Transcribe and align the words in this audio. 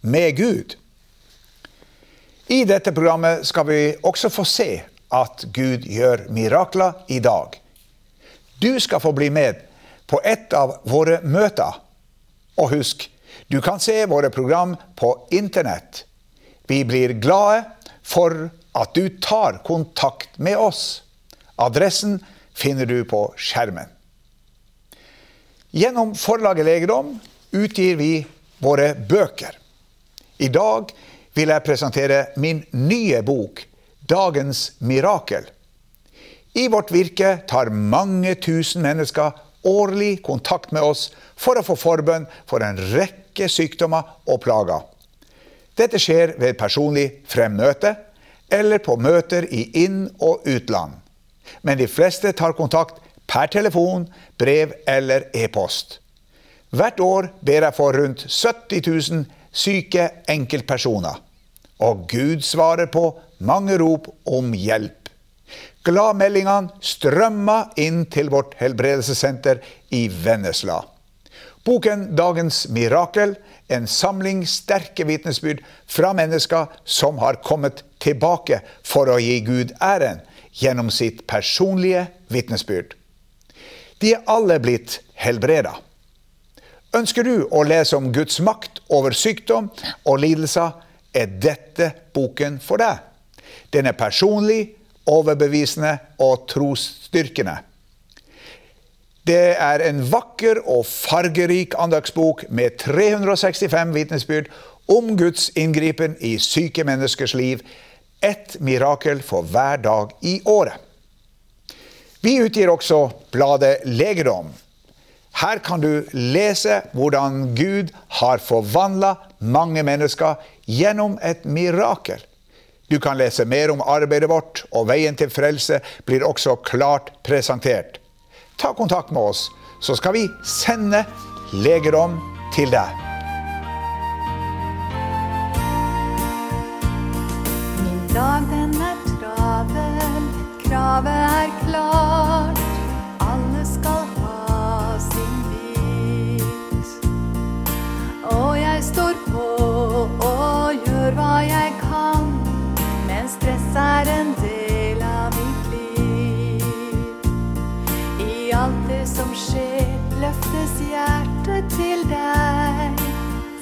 med 0.00 0.36
Gud. 0.36 0.76
I 2.46 2.64
dette 2.64 2.92
programmet 2.92 3.46
skal 3.46 3.66
vi 3.68 3.80
også 4.02 4.30
få 4.32 4.44
se 4.48 4.70
at 5.14 5.44
Gud 5.54 5.86
gjør 5.86 6.26
mirakler 6.34 7.04
i 7.08 7.20
dag. 7.22 7.54
Du 8.60 8.80
skal 8.80 9.00
få 9.00 9.12
bli 9.16 9.30
med 9.30 9.60
på 10.10 10.20
et 10.26 10.52
av 10.56 10.80
våre 10.90 11.20
møter. 11.22 11.78
Og 12.58 12.72
husk, 12.74 13.06
du 13.46 13.60
kan 13.62 13.78
se 13.80 13.94
våre 14.10 14.30
program 14.34 14.74
på 14.98 15.12
internett. 15.30 16.04
Vi 16.66 16.82
blir 16.84 17.14
glade 17.22 17.64
for 18.02 18.50
at 18.74 18.94
du 18.94 19.08
tar 19.22 19.62
kontakt 19.66 20.38
med 20.38 20.58
oss. 20.58 21.02
Adressen 21.56 22.18
finner 22.54 22.86
du 22.86 23.04
på 23.04 23.28
skjermen. 23.36 23.86
Gjennom 25.70 26.16
forlaget 26.18 26.66
Legedom 26.66 27.14
utgir 27.54 27.96
vi 27.96 28.12
våre 28.58 28.94
bøker. 28.94 29.59
I 30.40 30.48
dag 30.48 30.92
vil 31.36 31.52
jeg 31.52 31.64
presentere 31.66 32.20
min 32.40 32.62
nye 32.72 33.20
bok, 33.22 33.66
'Dagens 34.08 34.72
mirakel'. 34.80 35.50
I 36.54 36.66
vårt 36.68 36.90
virke 36.90 37.42
tar 37.48 37.70
mange 37.70 38.34
tusen 38.34 38.82
mennesker 38.82 39.36
årlig 39.64 40.22
kontakt 40.22 40.72
med 40.72 40.82
oss 40.82 41.10
for 41.36 41.60
å 41.60 41.64
få 41.64 41.76
forbønn 41.76 42.26
for 42.48 42.64
en 42.64 42.80
rekke 42.94 43.48
sykdommer 43.48 44.16
og 44.26 44.40
plager. 44.42 44.82
Dette 45.76 46.00
skjer 46.00 46.34
ved 46.40 46.58
personlig 46.58 47.20
fremmøte 47.28 47.94
eller 48.50 48.82
på 48.82 48.96
møter 48.96 49.46
i 49.52 49.68
inn- 49.84 50.10
og 50.18 50.42
utland. 50.48 50.96
Men 51.62 51.78
de 51.78 51.86
fleste 51.86 52.32
tar 52.32 52.56
kontakt 52.58 52.98
per 53.28 53.46
telefon, 53.46 54.08
brev 54.38 54.72
eller 54.88 55.28
e-post. 55.34 56.00
Hvert 56.70 57.00
år 57.00 57.30
ber 57.46 57.66
jeg 57.66 57.74
for 57.76 57.94
rundt 57.94 58.26
70 58.26 58.82
000 59.10 59.24
syke 59.52 60.08
enkeltpersoner. 60.30 61.18
Og 61.80 62.06
Gud 62.10 62.44
svarer 62.44 62.90
på 62.92 63.04
mange 63.38 63.78
rop 63.80 64.08
om 64.28 64.52
hjelp. 64.54 65.08
Gladmeldingene 65.84 66.74
strømmer 66.84 67.72
inn 67.80 68.04
til 68.12 68.28
vårt 68.32 68.54
helbredelsessenter 68.60 69.62
i 69.96 70.06
Vennesla. 70.12 70.82
Boken 71.64 72.16
'Dagens 72.16 72.66
mirakel' 72.72 73.36
en 73.68 73.86
samling 73.86 74.46
sterke 74.48 75.04
vitnesbyrd 75.06 75.60
fra 75.86 76.12
mennesker 76.16 76.66
som 76.84 77.18
har 77.18 77.40
kommet 77.44 77.84
tilbake 78.02 78.60
for 78.82 79.08
å 79.12 79.18
gi 79.20 79.40
Gud 79.46 79.74
æren 79.80 80.22
gjennom 80.56 80.90
sitt 80.90 81.26
personlige 81.30 82.08
vitnesbyrd. 82.28 82.96
De 84.00 84.14
er 84.16 84.24
alle 84.26 84.58
blitt 84.58 85.00
helbreda. 85.14 85.76
Ønsker 86.96 87.22
du 87.22 87.34
å 87.54 87.62
lese 87.62 87.94
om 87.94 88.08
Guds 88.10 88.40
makt 88.42 88.80
over 88.90 89.14
sykdom 89.14 89.68
og 90.02 90.20
lidelser, 90.22 90.72
er 91.14 91.30
dette 91.42 91.90
boken 92.14 92.58
for 92.62 92.82
deg. 92.82 92.98
Den 93.74 93.86
er 93.90 93.98
personlig, 93.98 94.76
overbevisende 95.10 95.96
og 96.22 96.46
trosstyrkende. 96.50 97.56
Det 99.26 99.54
er 99.62 99.82
en 99.84 100.00
vakker 100.10 100.62
og 100.64 100.84
fargerik 100.86 101.76
andagsbok 101.78 102.46
med 102.50 102.78
365 102.82 103.94
vitnesbyrd 103.94 104.50
om 104.90 105.12
Guds 105.18 105.50
inngripen 105.58 106.16
i 106.24 106.36
syke 106.42 106.84
menneskers 106.86 107.36
liv. 107.38 107.62
Et 108.22 108.56
mirakel 108.60 109.22
for 109.22 109.46
hver 109.46 109.82
dag 109.84 110.14
i 110.26 110.40
året. 110.48 110.78
Vi 112.20 112.36
utgir 112.42 112.72
også 112.72 113.06
bladet 113.32 113.78
Legedom. 113.86 114.50
Her 115.40 115.58
kan 115.64 115.80
du 115.80 116.04
lese 116.12 116.82
hvordan 116.92 117.54
Gud 117.56 117.94
har 118.20 118.42
forvandla 118.44 119.14
mange 119.40 119.80
mennesker 119.86 120.36
gjennom 120.68 121.16
et 121.24 121.46
mirakel. 121.48 122.20
Du 122.92 122.98
kan 123.00 123.16
lese 123.16 123.46
mer 123.48 123.72
om 123.72 123.80
arbeidet 123.80 124.28
vårt, 124.28 124.64
og 124.74 124.90
veien 124.90 125.16
til 125.16 125.30
frelse 125.32 125.78
blir 126.04 126.26
også 126.26 126.58
klart 126.66 127.12
presentert. 127.24 127.96
Ta 128.60 128.74
kontakt 128.76 129.14
med 129.16 129.30
oss, 129.32 129.46
så 129.80 129.96
skal 129.96 130.18
vi 130.18 130.26
sende 130.44 131.06
legedom 131.54 132.18
til 132.52 132.68
deg. 132.74 132.92
Min 137.80 138.06
dag 138.12 138.52
den 138.52 138.76
er 138.76 139.02
travel, 139.08 140.30
kravet 140.66 141.28
er 141.32 141.60
klart. 141.64 142.09
Men 153.74 153.82
er 153.82 154.08
en 154.10 154.34
del 154.40 155.02
av 155.02 155.34
mitt 155.36 155.66
liv. 155.70 156.64
I 158.18 158.52
alt 158.52 158.88
det 158.88 159.06
som 159.06 159.30
skjer, 159.36 159.86
løftes 160.18 160.80
hjertet 160.88 161.70
til 161.76 162.02
deg. 162.10 163.04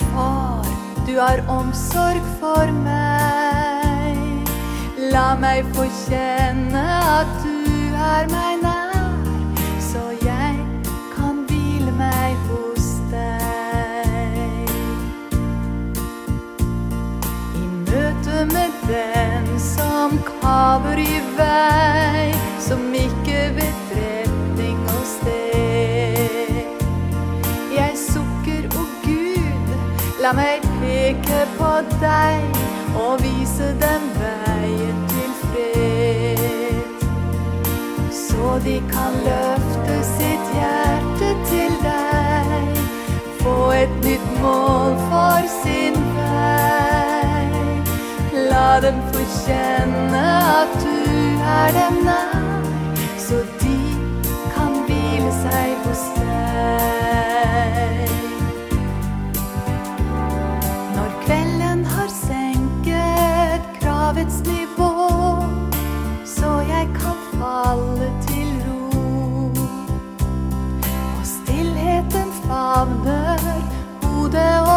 Far, 0.07 0.65
du 1.07 1.19
har 1.19 1.45
omsorg 1.53 2.25
for 2.41 2.73
meg. 2.85 4.17
La 5.13 5.35
meg 5.37 5.69
få 5.77 5.85
kjenne 6.07 6.85
at 7.21 7.37
du 7.45 7.93
er 7.93 8.29
meg 8.33 8.65
nær, 8.65 9.63
så 9.91 10.09
jeg 10.25 10.57
kan 11.17 11.45
hvile 11.49 11.93
meg 12.01 12.37
hos 12.49 12.93
deg. 13.13 14.77
I 17.61 17.67
møte 17.89 18.45
med 18.55 18.87
den 18.89 19.28
som 19.99 20.19
kaver 20.41 20.99
i 20.99 21.21
vei, 21.37 22.35
som 22.61 22.83
ikke 22.95 23.39
vet 23.57 23.95
retning 23.97 24.79
og 24.95 25.05
sted. 25.11 26.53
Jeg 27.75 27.97
sukker, 27.99 28.69
o 28.79 28.85
Gud, 29.03 29.73
la 30.23 30.31
meg 30.39 30.63
peke 30.79 31.41
på 31.59 31.73
deg 32.05 32.61
og 33.03 33.25
vise 33.25 33.73
dem 33.83 34.07
veien 34.21 35.01
til 35.15 35.33
fred. 35.43 37.07
Så 38.23 38.59
de 38.67 38.77
kan 38.93 39.19
løfte 39.27 39.97
sitt 40.15 40.53
hjerte 40.59 41.33
til 41.51 41.81
deg, 41.89 42.85
få 43.43 43.57
et 43.81 43.99
nytt 44.07 44.31
mål 44.45 44.95
for 45.09 45.51
sin 45.63 45.99
vei. 46.21 46.88
La 48.59 48.81
dem 48.81 48.97
få 49.13 49.23
kjenne 49.45 50.21
at 50.43 50.73
du 50.83 50.95
er 51.57 51.69
dem 51.77 51.97
nær, 52.07 52.65
så 53.23 53.37
de 53.61 53.77
kan 54.55 54.73
hvile 54.89 55.33
seg 55.37 55.69
hos 55.85 56.03
deg. 56.17 58.09
Når 60.97 61.11
kvelden 61.23 61.81
har 61.93 62.11
senket 62.17 63.63
kravets 63.79 64.39
nivå, 64.49 64.93
så 66.35 66.51
jeg 66.73 66.87
kan 66.99 67.19
falle 67.37 68.09
til 68.27 68.51
ro. 68.67 68.85
Og 71.15 71.25
stillheten 71.37 72.29
favner 72.43 73.41
hodet 74.03 74.55
og 74.65 74.68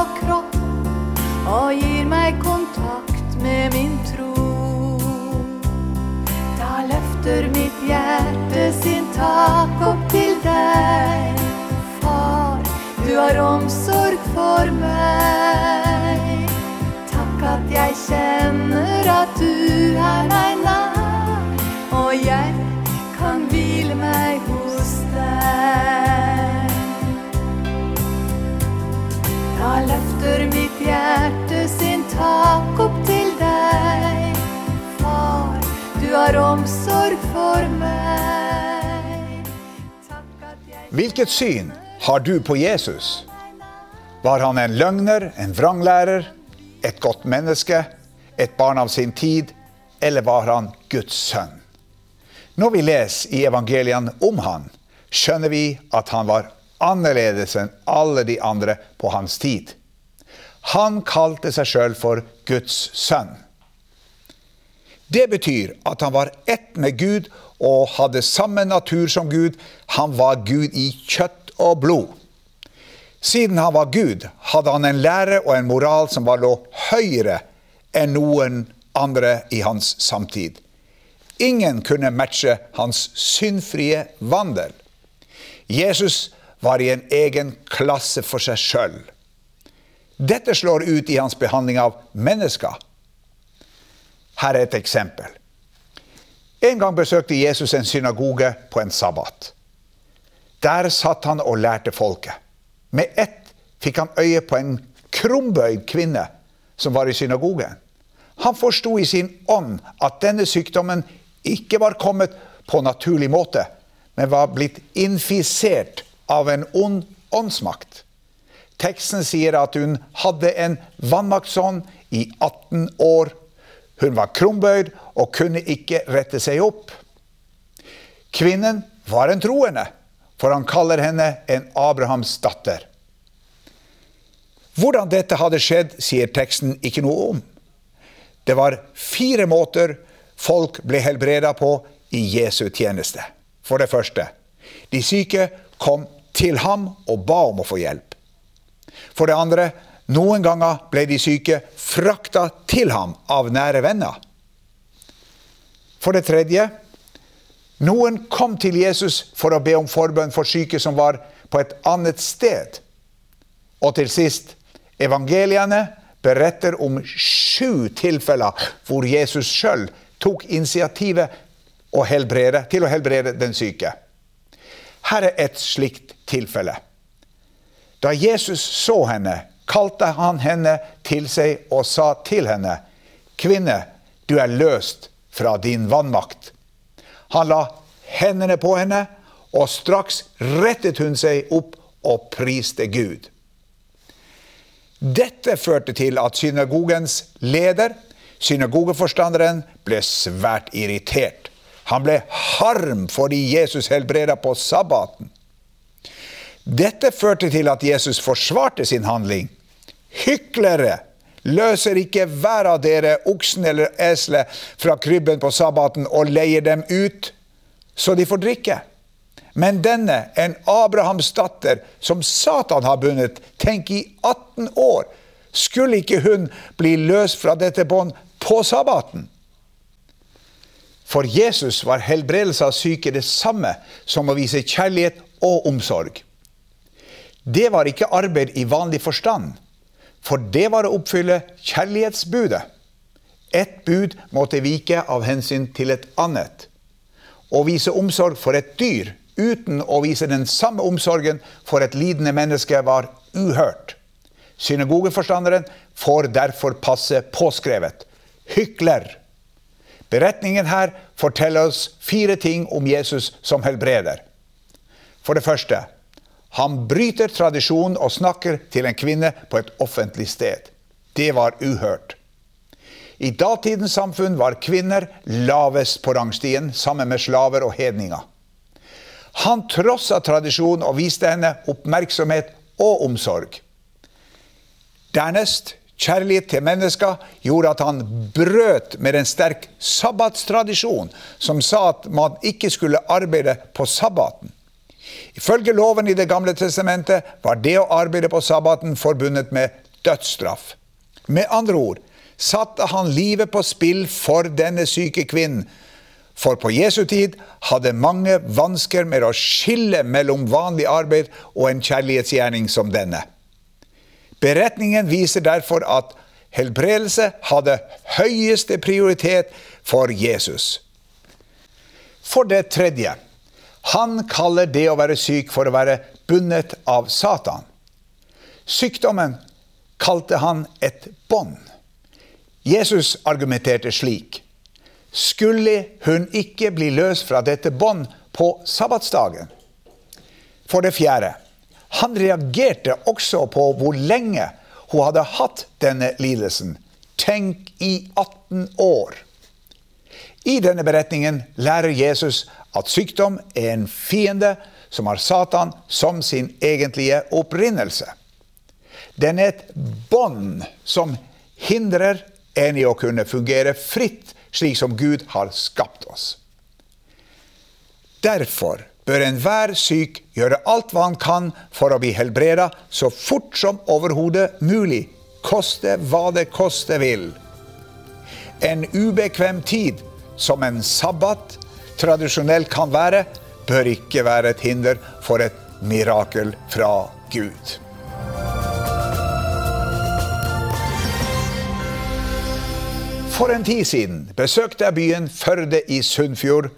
for 14.62 14.72
meg. 14.78 16.50
Takk 17.10 17.44
at 17.50 17.72
jeg 17.74 17.96
kjenner 18.06 19.08
at 19.10 19.40
du 19.40 19.98
er 19.98 20.28
meg 20.30 20.60
nær, 20.62 21.40
og 21.98 22.12
jeg 22.14 22.54
kan 23.18 23.48
hvile 23.50 23.96
meg 23.98 24.46
hos 24.50 24.92
deg. 25.16 26.76
Da 29.58 29.72
løfter 29.88 30.46
mitt 30.54 30.78
hjerte 30.86 31.64
sin 31.72 32.06
tak 32.14 32.86
opp 32.86 33.02
til 33.10 33.34
deg. 33.42 34.38
Far, 35.02 35.58
du 35.98 36.08
har 36.14 36.38
omsorg 36.44 37.18
for 37.32 37.66
meg. 37.82 39.42
Hvilket 40.92 41.30
syn 41.34 41.74
har 42.06 42.20
du 42.20 42.36
på 42.44 42.60
Jesus? 42.60 43.31
Var 44.24 44.40
han 44.40 44.58
en 44.58 44.78
løgner, 44.78 45.32
en 45.36 45.54
vranglærer, 45.54 46.28
et 46.86 47.00
godt 47.02 47.24
menneske, 47.26 47.80
et 48.38 48.54
barn 48.58 48.78
av 48.78 48.88
sin 48.94 49.12
tid, 49.18 49.50
eller 50.00 50.22
var 50.22 50.46
han 50.46 50.68
Guds 50.94 51.18
sønn? 51.32 51.56
Når 52.56 52.70
vi 52.76 52.84
leser 52.86 53.34
i 53.34 53.42
evangeliene 53.50 54.14
om 54.22 54.44
han, 54.46 54.68
skjønner 55.10 55.50
vi 55.50 55.64
at 55.98 56.14
han 56.14 56.30
var 56.30 56.52
annerledes 56.82 57.58
enn 57.58 57.74
alle 57.90 58.22
de 58.28 58.38
andre 58.46 58.78
på 59.02 59.10
hans 59.10 59.40
tid. 59.42 59.74
Han 60.76 61.02
kalte 61.02 61.50
seg 61.56 61.72
sjøl 61.74 61.98
for 61.98 62.22
Guds 62.46 62.78
sønn. 62.94 63.34
Det 65.10 65.26
betyr 65.34 65.74
at 65.90 66.06
han 66.06 66.14
var 66.14 66.30
ett 66.46 66.78
med 66.78 67.00
Gud 67.02 67.34
og 67.58 67.90
hadde 67.98 68.22
samme 68.22 68.70
natur 68.70 69.10
som 69.10 69.34
Gud. 69.34 69.58
Han 69.98 70.14
var 70.18 70.46
Gud 70.46 70.78
i 70.78 70.92
kjøtt 71.10 71.56
og 71.58 71.82
blod. 71.82 72.21
Siden 73.22 73.58
han 73.58 73.74
var 73.74 73.86
Gud, 73.86 74.28
hadde 74.40 74.72
han 74.72 74.86
en 74.86 75.02
lære 75.02 75.40
og 75.46 75.54
en 75.56 75.68
moral 75.70 76.10
som 76.10 76.26
var 76.26 76.42
lå 76.42 76.56
høyere 76.90 77.40
enn 77.94 78.16
noen 78.16 78.64
andre 78.98 79.44
i 79.54 79.62
hans 79.62 79.94
samtid. 80.02 80.58
Ingen 81.38 81.82
kunne 81.86 82.10
matche 82.12 82.58
hans 82.74 83.10
syndfrie 83.14 84.08
vandel. 84.20 84.74
Jesus 85.68 86.34
var 86.60 86.82
i 86.82 86.90
en 86.90 87.06
egen 87.14 87.56
klasse 87.70 88.22
for 88.26 88.42
seg 88.42 88.58
sjøl. 88.58 88.98
Dette 90.18 90.54
slår 90.58 90.86
ut 90.90 91.10
i 91.10 91.18
hans 91.18 91.38
behandling 91.38 91.80
av 91.82 91.98
mennesker. 92.14 92.76
Her 94.42 94.58
er 94.58 94.66
et 94.66 94.78
eksempel. 94.78 95.30
En 96.62 96.78
gang 96.82 96.94
besøkte 96.98 97.38
Jesus 97.38 97.74
en 97.74 97.86
synagoge 97.86 98.54
på 98.70 98.82
en 98.82 98.94
sabbat. 98.94 99.54
Der 100.62 100.90
satt 100.94 101.26
han 101.26 101.42
og 101.42 101.58
lærte 101.58 101.94
folket. 101.94 102.38
Med 102.92 103.16
ett 103.16 103.54
fikk 103.82 103.98
han 103.98 104.14
øye 104.20 104.42
på 104.46 104.60
en 104.60 104.76
krumbøyd 105.12 105.86
kvinne 105.90 106.28
som 106.80 106.94
var 106.94 107.10
i 107.10 107.16
synagogen. 107.16 107.76
Han 108.42 108.56
forsto 108.56 108.98
i 109.00 109.06
sin 109.06 109.30
ånd 109.52 109.80
at 110.02 110.22
denne 110.24 110.46
sykdommen 110.50 111.04
ikke 111.48 111.80
var 111.82 112.00
kommet 112.02 112.34
på 112.70 112.82
naturlig 112.82 113.30
måte, 113.30 113.66
men 114.16 114.32
var 114.32 114.54
blitt 114.54 114.80
infisert 114.94 116.04
av 116.32 116.50
en 116.50 116.66
ond 116.74 117.04
åndsmakt. 117.32 118.04
Teksten 118.82 119.24
sier 119.26 119.56
at 119.60 119.76
hun 119.78 120.00
hadde 120.24 120.52
en 120.58 120.78
vannmaktsånd 120.98 121.86
i 122.10 122.26
18 122.40 122.90
år. 122.98 123.30
Hun 124.02 124.18
var 124.18 124.34
krumbøyd 124.34 124.90
og 125.14 125.34
kunne 125.38 125.62
ikke 125.62 126.02
rette 126.10 126.42
seg 126.42 126.64
opp. 126.66 126.90
Kvinnen 128.34 128.82
var 129.12 129.30
en 129.30 129.44
troende, 129.44 129.86
for 130.42 130.52
han 130.52 130.66
kaller 130.66 130.98
henne 130.98 131.36
en 131.48 131.68
Abrahams 131.78 132.38
datter. 132.42 132.88
Hvordan 134.74 135.12
dette 135.12 135.38
hadde 135.38 135.60
skjedd, 135.62 136.00
sier 136.02 136.32
teksten 136.34 136.80
ikke 136.82 137.04
noe 137.06 137.28
om. 137.36 137.42
Det 138.44 138.56
var 138.58 138.80
fire 138.98 139.46
måter 139.46 140.00
folk 140.42 140.80
ble 140.88 141.04
helbreda 141.06 141.54
på 141.54 141.76
i 142.18 142.24
Jesu 142.40 142.72
tjeneste. 142.74 143.22
For 143.62 143.78
det 143.78 143.92
første, 143.92 144.26
de 144.90 145.04
syke 145.06 145.46
kom 145.78 146.08
til 146.34 146.58
ham 146.64 146.90
og 147.06 147.22
ba 147.30 147.44
om 147.52 147.62
å 147.62 147.68
få 147.68 147.78
hjelp. 147.84 148.18
For 149.14 149.30
det 149.30 149.38
andre, 149.38 149.70
noen 150.10 150.42
ganger 150.42 150.88
ble 150.90 151.06
de 151.06 151.22
syke 151.22 151.62
frakta 151.78 152.48
til 152.66 152.90
ham 152.90 153.14
av 153.30 153.54
nære 153.54 153.86
venner. 153.86 154.18
For 156.02 156.18
det 156.18 156.26
tredje, 156.26 156.66
noen 157.82 158.20
kom 158.30 158.58
til 158.62 158.78
Jesus 158.82 159.32
for 159.38 159.56
å 159.56 159.62
be 159.64 159.76
om 159.78 159.90
forbønn 159.90 160.34
for 160.34 160.48
syke 160.48 160.80
som 160.80 160.98
var 160.98 161.20
på 161.52 161.62
et 161.62 161.74
annet 161.88 162.22
sted. 162.22 162.80
Og 163.82 163.96
til 163.98 164.10
sist, 164.12 164.56
evangeliene 165.02 165.82
beretter 166.22 166.78
om 166.82 167.00
sju 167.04 167.90
tilfeller 167.98 168.70
hvor 168.88 169.08
Jesus 169.10 169.50
sjøl 169.50 169.88
tok 170.22 170.46
initiativet 170.54 171.34
å 171.92 172.06
helbrede, 172.08 172.64
til 172.70 172.86
å 172.86 172.92
helbrede 172.92 173.34
den 173.40 173.56
syke. 173.58 173.96
Her 175.10 175.32
er 175.32 175.40
et 175.42 175.58
slikt 175.60 176.14
tilfelle. 176.30 176.78
Da 178.02 178.14
Jesus 178.14 178.62
så 178.62 179.02
henne, 179.10 179.36
kalte 179.66 180.14
han 180.18 180.40
henne 180.42 180.78
til 181.08 181.28
seg 181.30 181.68
og 181.74 181.86
sa 181.88 182.14
til 182.28 182.50
henne, 182.50 182.80
Kvinne, 183.42 183.78
du 184.30 184.38
er 184.38 184.52
løst 184.52 185.10
fra 185.34 185.56
din 185.58 185.88
vannmakt. 185.90 186.52
Han 187.32 187.48
la 187.52 187.62
hendene 188.20 188.58
på 188.60 188.76
henne, 188.78 189.06
og 189.52 189.68
straks 189.70 190.24
rettet 190.40 191.02
hun 191.04 191.18
seg 191.20 191.52
opp 191.52 191.76
og 192.08 192.30
priste 192.34 192.88
Gud. 192.92 193.28
Dette 195.02 195.58
førte 195.58 195.96
til 195.98 196.20
at 196.22 196.38
synagogens 196.38 197.18
leder, 197.42 197.96
synagogeforstanderen, 198.42 199.64
ble 199.86 200.02
svært 200.06 200.70
irritert. 200.78 201.50
Han 201.90 202.06
ble 202.06 202.20
harm 202.30 203.08
fordi 203.12 203.42
Jesus 203.56 203.90
helbreda 203.92 204.38
på 204.40 204.54
sabbaten. 204.56 205.32
Dette 206.64 207.10
førte 207.12 207.50
til 207.50 207.68
at 207.72 207.84
Jesus 207.84 208.22
forsvarte 208.22 208.86
sin 208.86 209.08
handling. 209.08 209.50
Hyklere! 210.26 211.00
Løser 211.44 211.98
ikke 211.98 212.28
hver 212.30 212.70
av 212.70 212.82
dere 212.84 213.16
oksen 213.30 213.66
eller 213.66 213.96
eselet 214.02 214.50
fra 214.78 214.98
krybben 215.02 215.42
på 215.42 215.50
sabbaten 215.54 216.06
og 216.06 216.30
leier 216.30 216.62
dem 216.62 216.84
ut, 216.90 217.32
så 217.96 218.14
de 218.16 218.28
får 218.30 218.42
drikke? 218.44 218.78
Men 219.54 219.82
denne, 219.84 220.30
en 220.40 220.56
Abrahams 220.70 221.32
datter, 221.36 221.82
som 222.00 222.22
Satan 222.24 222.86
har 222.88 223.02
bundet, 223.02 223.42
tenk 223.60 223.92
i 223.92 224.04
18 224.22 224.70
år, 224.80 225.10
skulle 225.52 226.00
ikke 226.00 226.22
hun 226.24 226.48
bli 226.80 226.96
løst 227.02 227.42
fra 227.42 227.58
dette 227.60 227.84
bånd 227.86 228.14
på 228.40 228.62
sabbaten? 228.64 229.28
For 231.12 231.28
Jesus 231.28 231.82
var 231.84 232.06
helbredelse 232.06 232.64
av 232.64 232.72
syke 232.72 233.12
det 233.12 233.26
samme 233.28 233.74
som 234.06 234.30
å 234.32 234.38
vise 234.38 234.64
kjærlighet 234.64 235.20
og 235.44 235.68
omsorg. 235.68 236.22
Det 237.44 237.68
var 237.74 237.90
ikke 237.90 238.08
arbeid 238.16 238.54
i 238.56 238.64
vanlig 238.70 239.02
forstand, 239.04 239.58
for 240.22 240.42
det 240.54 240.68
var 240.74 240.86
å 240.88 240.96
oppfylle 241.00 241.42
kjærlighetsbudet. 241.62 242.62
Ett 243.52 243.82
bud 243.86 244.16
måtte 244.32 244.62
vike 244.64 245.02
av 245.12 245.26
hensyn 245.28 245.68
til 245.76 245.92
et 245.92 246.06
annet. 246.22 246.68
Å 247.52 247.66
vise 247.68 247.92
omsorg 247.92 248.38
for 248.40 248.56
et 248.56 248.78
dyr 248.80 249.12
uten 249.36 249.82
å 249.82 250.02
vise 250.06 250.28
den 250.30 250.46
samme 250.48 250.84
omsorgen 250.86 251.42
for 251.68 251.84
et 251.84 251.96
lidende 251.98 252.32
menneske 252.36 252.80
var 252.86 253.10
uhørt. 253.36 253.96
Synagogeforstanderen 254.62 255.66
får 255.98 256.30
derfor 256.36 256.78
passe 256.84 257.24
påskrevet. 257.34 258.06
Hykler. 258.56 259.08
Beretningen 260.12 260.68
her 260.68 260.94
forteller 261.20 261.72
oss 261.72 261.96
fire 262.04 262.36
ting 262.36 262.68
om 262.72 262.88
Jesus 262.88 263.32
som 263.42 263.64
helbreder. 263.64 264.22
For 265.24 265.38
det 265.38 265.46
første, 265.46 265.86
han 266.58 266.82
bryter 266.88 267.32
tradisjonen 267.32 267.98
og 267.98 268.12
snakker 268.12 268.58
til 268.74 268.88
en 268.88 268.98
kvinne 268.98 269.32
på 269.50 269.62
et 269.62 269.72
offentlig 269.84 270.28
sted. 270.30 270.68
Det 271.16 271.32
var 271.36 271.56
uhørt. 271.64 272.18
I 273.22 273.32
datidens 273.38 273.94
samfunn 273.96 274.36
var 274.40 274.58
kvinner 274.64 275.08
lavest 275.26 276.02
på 276.04 276.16
rangstien, 276.18 276.72
sammen 276.74 277.08
med 277.08 277.22
slaver 277.22 277.64
og 277.64 277.76
hedninger. 277.78 278.24
Han 279.46 279.68
trossa 279.72 280.20
tradisjonen 280.20 280.84
og 280.84 280.98
viste 280.98 281.30
henne 281.30 281.54
oppmerksomhet 281.72 282.52
og 282.82 283.06
omsorg. 283.06 283.62
Dernest 285.16 285.76
Kjærlighet 286.02 286.48
til 286.50 286.64
mennesker 286.66 287.20
gjorde 287.46 287.76
at 287.76 287.82
han 287.86 288.00
brøt 288.34 288.96
med 289.06 289.20
en 289.20 289.28
sterk 289.28 289.68
sabbatstradisjon 289.78 291.12
som 291.38 291.60
sa 291.62 291.84
at 291.92 292.08
man 292.10 292.40
ikke 292.42 292.72
skulle 292.74 293.04
arbeide 293.06 293.54
på 293.78 293.86
sabbaten. 293.86 294.50
Ifølge 295.36 295.74
loven 295.74 296.08
i 296.08 296.14
Det 296.14 296.30
gamle 296.30 296.54
testamentet 296.54 297.24
var 297.44 297.60
det 297.64 297.78
å 297.80 297.90
arbeide 297.92 298.30
på 298.30 298.42
sabbaten 298.42 298.96
forbundet 298.96 299.52
med 299.52 299.70
dødsstraff. 300.06 300.76
Med 301.28 301.46
andre 301.50 301.76
ord 301.76 302.00
satte 302.38 302.88
han 302.90 303.12
livet 303.14 303.52
på 303.52 303.62
spill 303.64 304.08
for 304.10 304.50
denne 304.50 304.86
syke 304.90 305.26
kvinnen, 305.30 305.68
For 306.42 306.56
på 306.56 306.72
Jesu 306.72 307.04
tid 307.06 307.36
hadde 307.70 307.92
mange 307.94 308.40
vansker 308.56 309.06
med 309.06 309.22
å 309.22 309.34
skille 309.36 310.00
mellom 310.08 310.48
vanlig 310.50 310.88
arbeid 310.90 311.28
og 311.54 311.68
en 311.70 311.84
kjærlighetsgjerning 311.84 312.70
som 312.72 312.90
denne. 312.90 313.20
Beretningen 314.42 315.10
viser 315.12 315.44
derfor 315.46 315.86
at 315.86 316.16
helbredelse 316.56 317.28
hadde 317.52 317.78
høyeste 318.18 318.80
prioritet 318.82 319.52
for 319.84 320.10
Jesus. 320.10 320.80
For 322.24 322.48
det 322.48 322.72
tredje, 322.74 323.14
han 323.82 324.24
kaller 324.30 324.70
det 324.70 324.88
å 324.92 324.98
være 325.00 325.18
syk 325.18 325.52
for 325.52 325.68
å 325.68 325.74
være 325.74 325.98
bundet 326.30 326.76
av 326.90 327.10
Satan. 327.10 327.66
Sykdommen 328.66 329.36
kalte 330.02 330.38
han 330.42 330.66
et 330.80 331.08
bånd. 331.30 331.58
Jesus 332.62 333.18
argumenterte 333.26 333.92
slik. 333.92 334.44
Skulle 335.12 335.86
hun 336.06 336.28
ikke 336.32 336.72
bli 336.72 336.92
løst 336.94 337.26
fra 337.28 337.42
dette 337.42 337.72
bånd 337.72 338.06
på 338.32 338.54
sabbatsdagen? 338.66 339.50
For 340.70 340.86
det 340.86 340.94
fjerde, 340.96 341.34
han 342.00 342.16
reagerte 342.16 342.96
også 343.10 343.44
på 343.52 343.66
hvor 343.82 343.98
lenge 343.98 344.46
hun 344.94 345.04
hadde 345.04 345.26
hatt 345.36 345.66
denne 345.84 346.14
lidelsen. 346.22 346.78
Tenk 347.20 347.74
i 347.84 348.08
18 348.16 348.70
år. 348.78 349.18
I 350.44 350.60
denne 350.64 350.84
beretningen 350.84 351.44
lærer 351.62 351.94
Jesus 351.94 352.46
at 352.78 352.90
sykdom 352.90 353.38
er 353.54 353.74
en 353.76 353.88
fiende 353.88 354.56
som 354.90 355.08
har 355.08 355.22
Satan 355.22 355.74
som 355.88 356.22
sin 356.26 356.50
egentlige 356.60 357.22
opprinnelse. 357.32 358.08
Den 359.16 359.40
er 359.40 359.54
et 359.54 359.66
bånd 360.10 360.64
som 360.84 361.16
hindrer 361.62 362.24
en 362.58 362.78
i 362.78 362.86
å 362.88 362.98
kunne 362.98 363.28
fungere 363.28 363.76
fritt 363.78 364.34
slik 364.52 364.78
som 364.78 364.98
Gud 364.98 365.24
har 365.36 365.52
skapt 365.56 366.08
oss. 366.12 366.38
Derfor 368.22 368.84
bør 369.08 369.24
enhver 369.26 369.74
syk 369.78 370.22
gjøre 370.38 370.62
alt 370.70 370.94
hva 370.94 371.08
han 371.08 371.18
kan 371.22 371.50
for 371.74 371.94
å 371.94 372.00
bli 372.02 372.12
helbreda 372.16 372.70
så 372.90 373.10
fort 373.14 373.58
som 373.58 373.80
overhodet 373.92 374.62
mulig, 374.62 375.08
koste 375.42 375.98
hva 376.12 376.30
det 376.36 376.50
koste 376.54 377.00
vil. 377.02 377.32
En 378.62 378.86
ubekvem 378.94 379.64
tid, 379.66 380.04
som 380.38 380.64
en 380.64 380.82
sabbat 380.84 381.58
tradisjonelt 382.02 382.70
kan 382.72 382.92
være, 382.94 383.26
bør 383.68 383.92
ikke 383.94 384.26
være 384.26 384.56
et 384.56 384.66
hinder 384.66 385.00
for 385.24 385.44
et 385.44 385.58
mirakel 385.82 386.56
fra 386.70 387.10
Gud. 387.34 387.78
For 393.32 393.50
en 393.50 393.64
tid 393.66 393.86
siden 393.90 394.18
besøkte 394.38 394.86
jeg 394.86 394.94
byen 394.94 395.30
Førde 395.30 395.82
i 395.90 396.02
Sunnfjord 396.06 396.70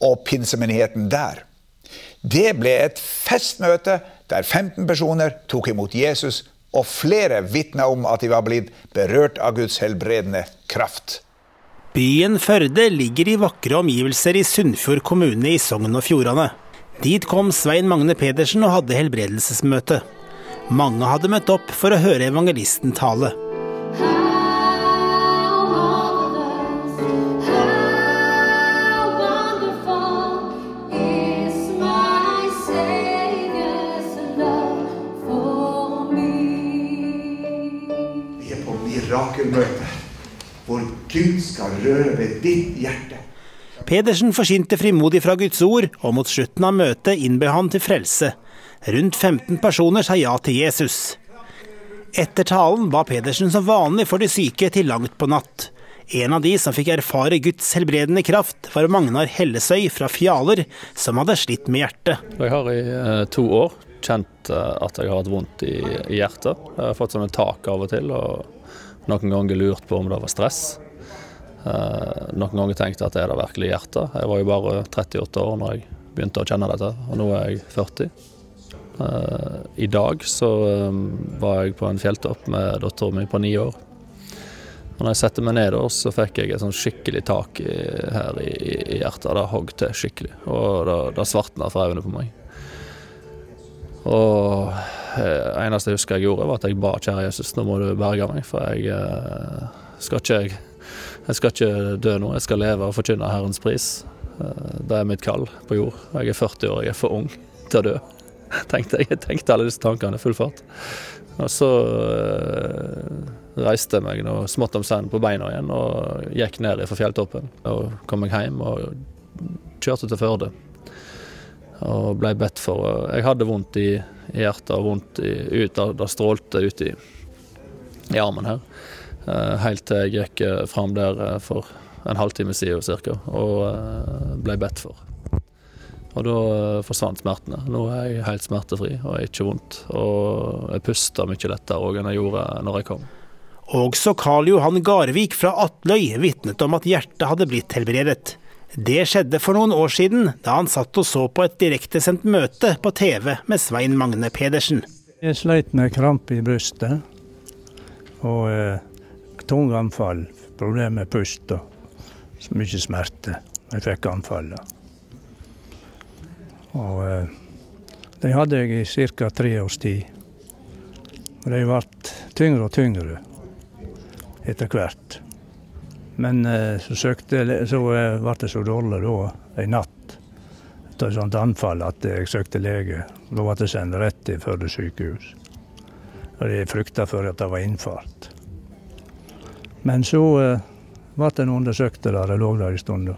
og 0.00 0.22
pinsemenigheten 0.24 1.10
der. 1.12 1.42
Det 2.22 2.54
ble 2.56 2.72
et 2.86 3.00
festmøte 3.00 3.98
der 4.30 4.42
15 4.42 4.86
personer 4.88 5.34
tok 5.48 5.68
imot 5.68 5.94
Jesus, 5.94 6.44
og 6.72 6.86
flere 6.88 7.42
vitna 7.44 7.86
om 7.92 8.06
at 8.08 8.24
de 8.24 8.32
var 8.32 8.44
blitt 8.46 8.72
berørt 8.96 9.38
av 9.38 9.54
Guds 9.56 9.78
helbredende 9.84 10.44
kraft. 10.72 11.20
Byen 11.96 12.34
Førde 12.36 12.90
ligger 12.92 13.30
i 13.32 13.34
vakre 13.40 13.78
omgivelser 13.78 14.36
i 14.36 14.42
Sunnfjord 14.44 15.00
kommune 15.08 15.54
i 15.54 15.56
Sogn 15.56 15.96
og 15.96 16.02
Fjordane. 16.04 16.50
Dit 17.00 17.24
kom 17.24 17.48
Svein 17.56 17.88
Magne 17.88 18.12
Pedersen 18.12 18.66
og 18.68 18.74
hadde 18.74 18.98
helbredelsesmøte. 18.98 20.02
Mange 20.68 21.08
hadde 21.08 21.30
møtt 21.32 21.48
opp 21.54 21.72
for 21.72 21.96
å 21.96 22.02
høre 22.02 22.28
evangelisten 22.28 22.92
tale. 22.92 23.32
Gud 41.16 41.38
skal 41.40 41.72
røre 41.80 42.12
ved 42.18 42.40
ditt 42.44 42.76
hjerte. 42.76 43.22
Pedersen 43.86 44.34
forsynte 44.36 44.76
frimodig 44.76 45.22
fra 45.24 45.36
Guds 45.38 45.62
ord, 45.64 45.86
og 46.02 46.16
mot 46.18 46.28
slutten 46.28 46.64
av 46.66 46.74
møtet 46.76 47.22
innbød 47.22 47.52
han 47.54 47.70
til 47.72 47.80
frelse. 47.80 48.32
Rundt 48.92 49.16
15 49.16 49.60
personer 49.62 50.04
sa 50.04 50.16
ja 50.18 50.34
til 50.44 50.58
Jesus. 50.60 51.16
Etter 52.16 52.44
talen 52.48 52.90
ba 52.92 53.04
Pedersen 53.08 53.48
som 53.52 53.64
vanlig 53.64 54.06
for 54.10 54.20
de 54.20 54.28
syke 54.28 54.68
til 54.72 54.90
langt 54.90 55.16
på 55.16 55.28
natt. 55.30 55.70
En 56.16 56.36
av 56.36 56.44
de 56.44 56.52
som 56.60 56.74
fikk 56.76 56.92
erfare 56.94 57.40
Guds 57.42 57.72
helbredende 57.78 58.22
kraft, 58.26 58.68
var 58.74 58.86
Magnar 58.92 59.30
Hellesøy 59.30 59.88
fra 59.90 60.10
Fjaler, 60.12 60.66
som 60.94 61.18
hadde 61.18 61.38
slitt 61.40 61.66
med 61.66 61.86
hjertet. 61.86 62.36
Jeg 62.38 62.52
har 62.52 62.70
i 62.70 62.78
eh, 62.84 63.22
to 63.34 63.46
år 63.64 63.74
kjent 64.04 64.52
eh, 64.52 64.72
at 64.86 65.00
jeg 65.00 65.10
har 65.10 65.22
hatt 65.22 65.32
vondt 65.32 65.64
i, 65.66 65.76
i 65.82 66.20
hjertet. 66.20 66.68
Jeg 66.76 66.92
har 66.92 66.98
fått 66.98 67.16
sånne 67.16 67.32
tak 67.34 67.66
av 67.72 67.86
og 67.86 67.90
til, 67.90 68.12
og 68.14 69.08
noen 69.10 69.34
ganger 69.34 69.58
lurt 69.58 69.88
på 69.88 69.98
om 69.98 70.12
det 70.12 70.20
var 70.22 70.30
stress. 70.30 70.76
Eh, 71.66 72.22
noen 72.38 72.54
ganger 72.54 72.78
tenkte 72.78 73.04
jeg 73.04 73.10
at 73.10 73.18
er 73.18 73.32
det 73.32 73.40
virkelig 73.40 73.70
hjertet. 73.72 74.16
Jeg 74.20 74.30
var 74.30 74.40
jo 74.40 74.48
bare 74.50 74.74
38 74.84 75.42
år 75.42 75.56
når 75.60 75.74
jeg 75.74 75.86
begynte 76.16 76.42
å 76.42 76.48
kjenne 76.48 76.70
dette, 76.70 76.92
og 77.10 77.18
nå 77.20 77.26
er 77.34 77.48
jeg 77.50 77.64
40. 77.74 78.10
Eh, 79.06 79.56
I 79.86 79.88
dag 79.90 80.22
så 80.30 80.50
eh, 80.68 81.00
var 81.42 81.64
jeg 81.64 81.76
på 81.80 81.88
en 81.90 82.00
fjelltopp 82.00 82.46
med 82.52 82.80
dattera 82.84 83.16
mi 83.16 83.26
på 83.30 83.42
ni 83.42 83.52
år. 83.60 83.82
Og 84.96 85.02
når 85.02 85.12
jeg 85.12 85.20
satte 85.20 85.42
meg 85.44 85.58
ned, 85.58 85.74
så 85.92 86.12
fikk 86.14 86.38
jeg 86.40 86.54
et 86.54 86.62
sånn 86.62 86.72
skikkelig 86.72 87.20
tak 87.28 87.60
i, 87.60 87.72
her 88.14 88.38
i, 88.40 88.52
i 88.96 89.00
hjertet. 89.02 89.34
Det 89.36 89.48
hogg 89.50 89.74
til 89.76 89.92
skikkelig, 89.92 90.32
og 90.46 90.86
det, 90.88 91.00
det 91.18 91.26
svartna 91.28 91.68
for 91.72 91.90
øynene 91.90 92.04
på 92.04 92.14
meg. 92.14 92.30
Og 94.06 94.70
det 95.16 95.34
eneste 95.66 95.90
jeg 95.90 95.98
husker 95.98 96.16
jeg 96.16 96.28
gjorde, 96.28 96.46
var 96.48 96.60
at 96.60 96.68
jeg 96.68 96.78
ba 96.80 96.94
kjære 97.02 97.26
Jesus, 97.26 97.52
nå 97.58 97.66
må 97.66 97.80
du 97.82 97.90
berge 97.98 98.30
meg, 98.30 98.46
for 98.46 98.64
jeg 98.70 98.88
eh, 98.94 99.84
skal 100.06 100.22
ikke 100.22 100.62
jeg, 101.26 101.38
skal 101.38 101.52
ikke 101.52 101.96
dø 102.02 102.16
nå, 102.22 102.32
jeg 102.36 102.46
skal 102.46 102.62
leve 102.62 102.88
og 102.88 102.96
forkynne 102.96 103.30
Herrens 103.30 103.62
pris. 103.62 103.88
Eh, 104.40 104.76
det 104.88 105.00
er 105.00 105.08
mitt 105.08 105.24
kall 105.24 105.48
på 105.68 105.78
jord. 105.78 105.98
Jeg 106.14 106.32
er 106.32 106.38
40 106.38 106.72
år, 106.72 106.84
jeg 106.86 106.94
er 106.94 106.98
for 106.98 107.16
ung 107.16 107.30
til 107.70 107.80
å 107.80 107.86
dø. 107.90 107.96
Tenkte 108.72 109.02
jeg, 109.02 109.18
tenkte 109.24 109.56
alle 109.56 109.66
disse 109.66 109.82
tankene 109.82 110.20
i 110.20 110.22
full 110.22 110.36
fart. 110.38 110.62
Og 111.36 111.50
så 111.52 111.70
eh, 111.92 113.16
reiste 113.66 113.98
jeg 113.98 114.06
meg 114.06 114.22
noe 114.24 114.46
smått 114.50 114.78
om 114.78 114.84
senn 114.86 115.10
på 115.12 115.20
beina 115.22 115.50
igjen 115.52 115.72
og 115.72 116.30
gikk 116.36 116.60
ned 116.64 116.84
fra 116.88 116.98
fjelltoppen. 116.98 117.50
Og 117.68 117.98
kom 118.08 118.24
meg 118.24 118.32
hjem 118.32 118.62
og 118.64 118.86
kjørte 119.84 120.08
til 120.08 120.20
Førde 120.20 120.52
og 121.84 122.16
ble 122.20 122.32
bedt 122.38 122.60
for. 122.62 122.86
Jeg 123.12 123.26
hadde 123.26 123.48
vondt 123.48 123.76
i 123.80 123.88
hjertet 124.36 124.72
og 124.76 124.86
vondt 124.86 125.20
i, 125.20 125.32
ut, 125.64 125.76
det 125.98 126.08
strålte 126.08 126.62
ut 126.64 126.84
i, 126.86 126.92
i 128.14 128.20
armen 128.22 128.48
her. 128.48 128.62
Eh, 129.26 129.56
helt 129.64 129.82
til 129.88 130.04
jeg 130.04 130.14
gikk 130.14 130.44
eh, 130.46 130.62
fram 130.70 130.94
der 130.94 131.18
eh, 131.18 131.38
for 131.42 131.66
en 132.06 132.18
halvtime 132.18 132.54
siden 132.54 132.84
cirka, 132.86 133.16
og 133.26 134.38
ble 134.46 134.54
bedt 134.62 134.78
for. 134.84 135.00
Og 136.16 136.22
da 136.24 136.36
forsvant 136.86 137.18
smertene. 137.18 137.58
Nå 137.68 137.80
er 137.90 138.06
jeg 138.06 138.26
helt 138.28 138.46
smertefri 138.46 138.92
og 139.00 139.16
er 139.16 139.26
ikke 139.26 139.48
vondt. 139.48 139.80
Og 139.90 140.70
jeg 140.70 140.84
puster 140.86 141.26
mye 141.28 141.50
lettere 141.50 141.82
òg 141.82 141.98
enn 141.98 142.08
jeg 142.12 142.20
gjorde 142.20 142.44
når 142.64 142.78
jeg 142.78 142.88
kom. 142.92 143.02
Også 143.76 144.14
Karl 144.16 144.52
Johan 144.52 144.78
Garvik 144.86 145.34
fra 145.34 145.50
Atløy 145.66 146.14
vitnet 146.22 146.62
om 146.62 146.78
at 146.78 146.86
hjertet 146.86 147.26
hadde 147.26 147.50
blitt 147.50 147.74
helbredet. 147.74 148.36
Det 148.78 149.02
skjedde 149.10 149.42
for 149.42 149.58
noen 149.58 149.74
år 149.74 149.90
siden, 149.92 150.30
da 150.46 150.60
han 150.60 150.70
satt 150.70 150.96
og 150.96 151.10
så 151.10 151.26
på 151.26 151.44
et 151.44 151.58
direktesendt 151.60 152.24
møte 152.24 152.76
på 152.80 152.94
TV 152.96 153.34
med 153.50 153.60
Svein 153.60 153.98
Magne 153.98 154.30
Pedersen. 154.30 154.86
Jeg 155.20 155.42
sleit 155.42 155.74
med 155.74 155.90
krampe 155.96 156.38
i 156.38 156.44
brystet 156.44 157.02
og 158.22 158.46
eh, 159.46 159.48
tungeanfall, 159.48 160.26
problemer 160.58 160.90
med 160.90 161.10
pust 161.10 161.50
og 161.54 161.72
så 162.38 162.54
mye 162.58 162.80
smerte. 162.80 163.38
Jeg 163.72 163.82
fikk 163.82 164.06
anfallet. 164.10 164.74
Og 166.76 167.00
eh, 167.06 167.30
de 168.22 168.32
hadde 168.34 168.60
jeg 168.60 168.82
i 168.82 169.08
ca. 169.16 169.30
tre 169.30 169.54
års 169.62 169.78
tid. 169.78 170.04
Og 171.44 171.52
de 171.52 171.62
ble 171.64 171.80
tyngre 172.34 172.66
og 172.66 172.74
tyngre 172.74 173.20
etter 174.46 174.70
hvert. 174.70 175.20
Men 176.16 176.46
eh, 176.46 176.76
så, 176.82 176.96
søkte, 176.96 177.42
så 177.66 177.82
eh, 177.94 178.20
ble 178.20 178.36
det 178.40 178.52
så 178.52 178.62
dårlig 178.66 179.02
da, 179.04 179.16
en 179.62 179.74
natt, 179.74 180.16
etter 180.90 181.10
et 181.10 181.18
sånt 181.18 181.36
anfall, 181.36 181.82
at 181.84 182.04
jeg 182.04 182.28
søkte 182.30 182.62
lege. 182.62 183.04
Da 183.30 183.42
ble 183.42 183.58
jeg 183.60 183.74
sendt 183.74 183.98
rett 184.00 184.22
til 184.28 184.40
Førde 184.42 184.70
sykehus. 184.70 185.34
Og 186.36 186.48
jeg 186.52 186.68
frykta 186.68 187.06
for 187.08 187.24
at 187.28 187.38
det 187.40 187.48
var 187.52 187.64
infarkt. 187.64 188.30
Men 189.86 190.04
så 190.04 190.22
eh, 190.42 190.66
ble 191.14 191.30
en 191.42 191.54
undersøkt 191.54 192.02
der, 192.02 192.18
jeg 192.26 192.42
lå 192.42 192.52
der 192.58 192.74
en 192.74 192.82
stund. 192.82 193.14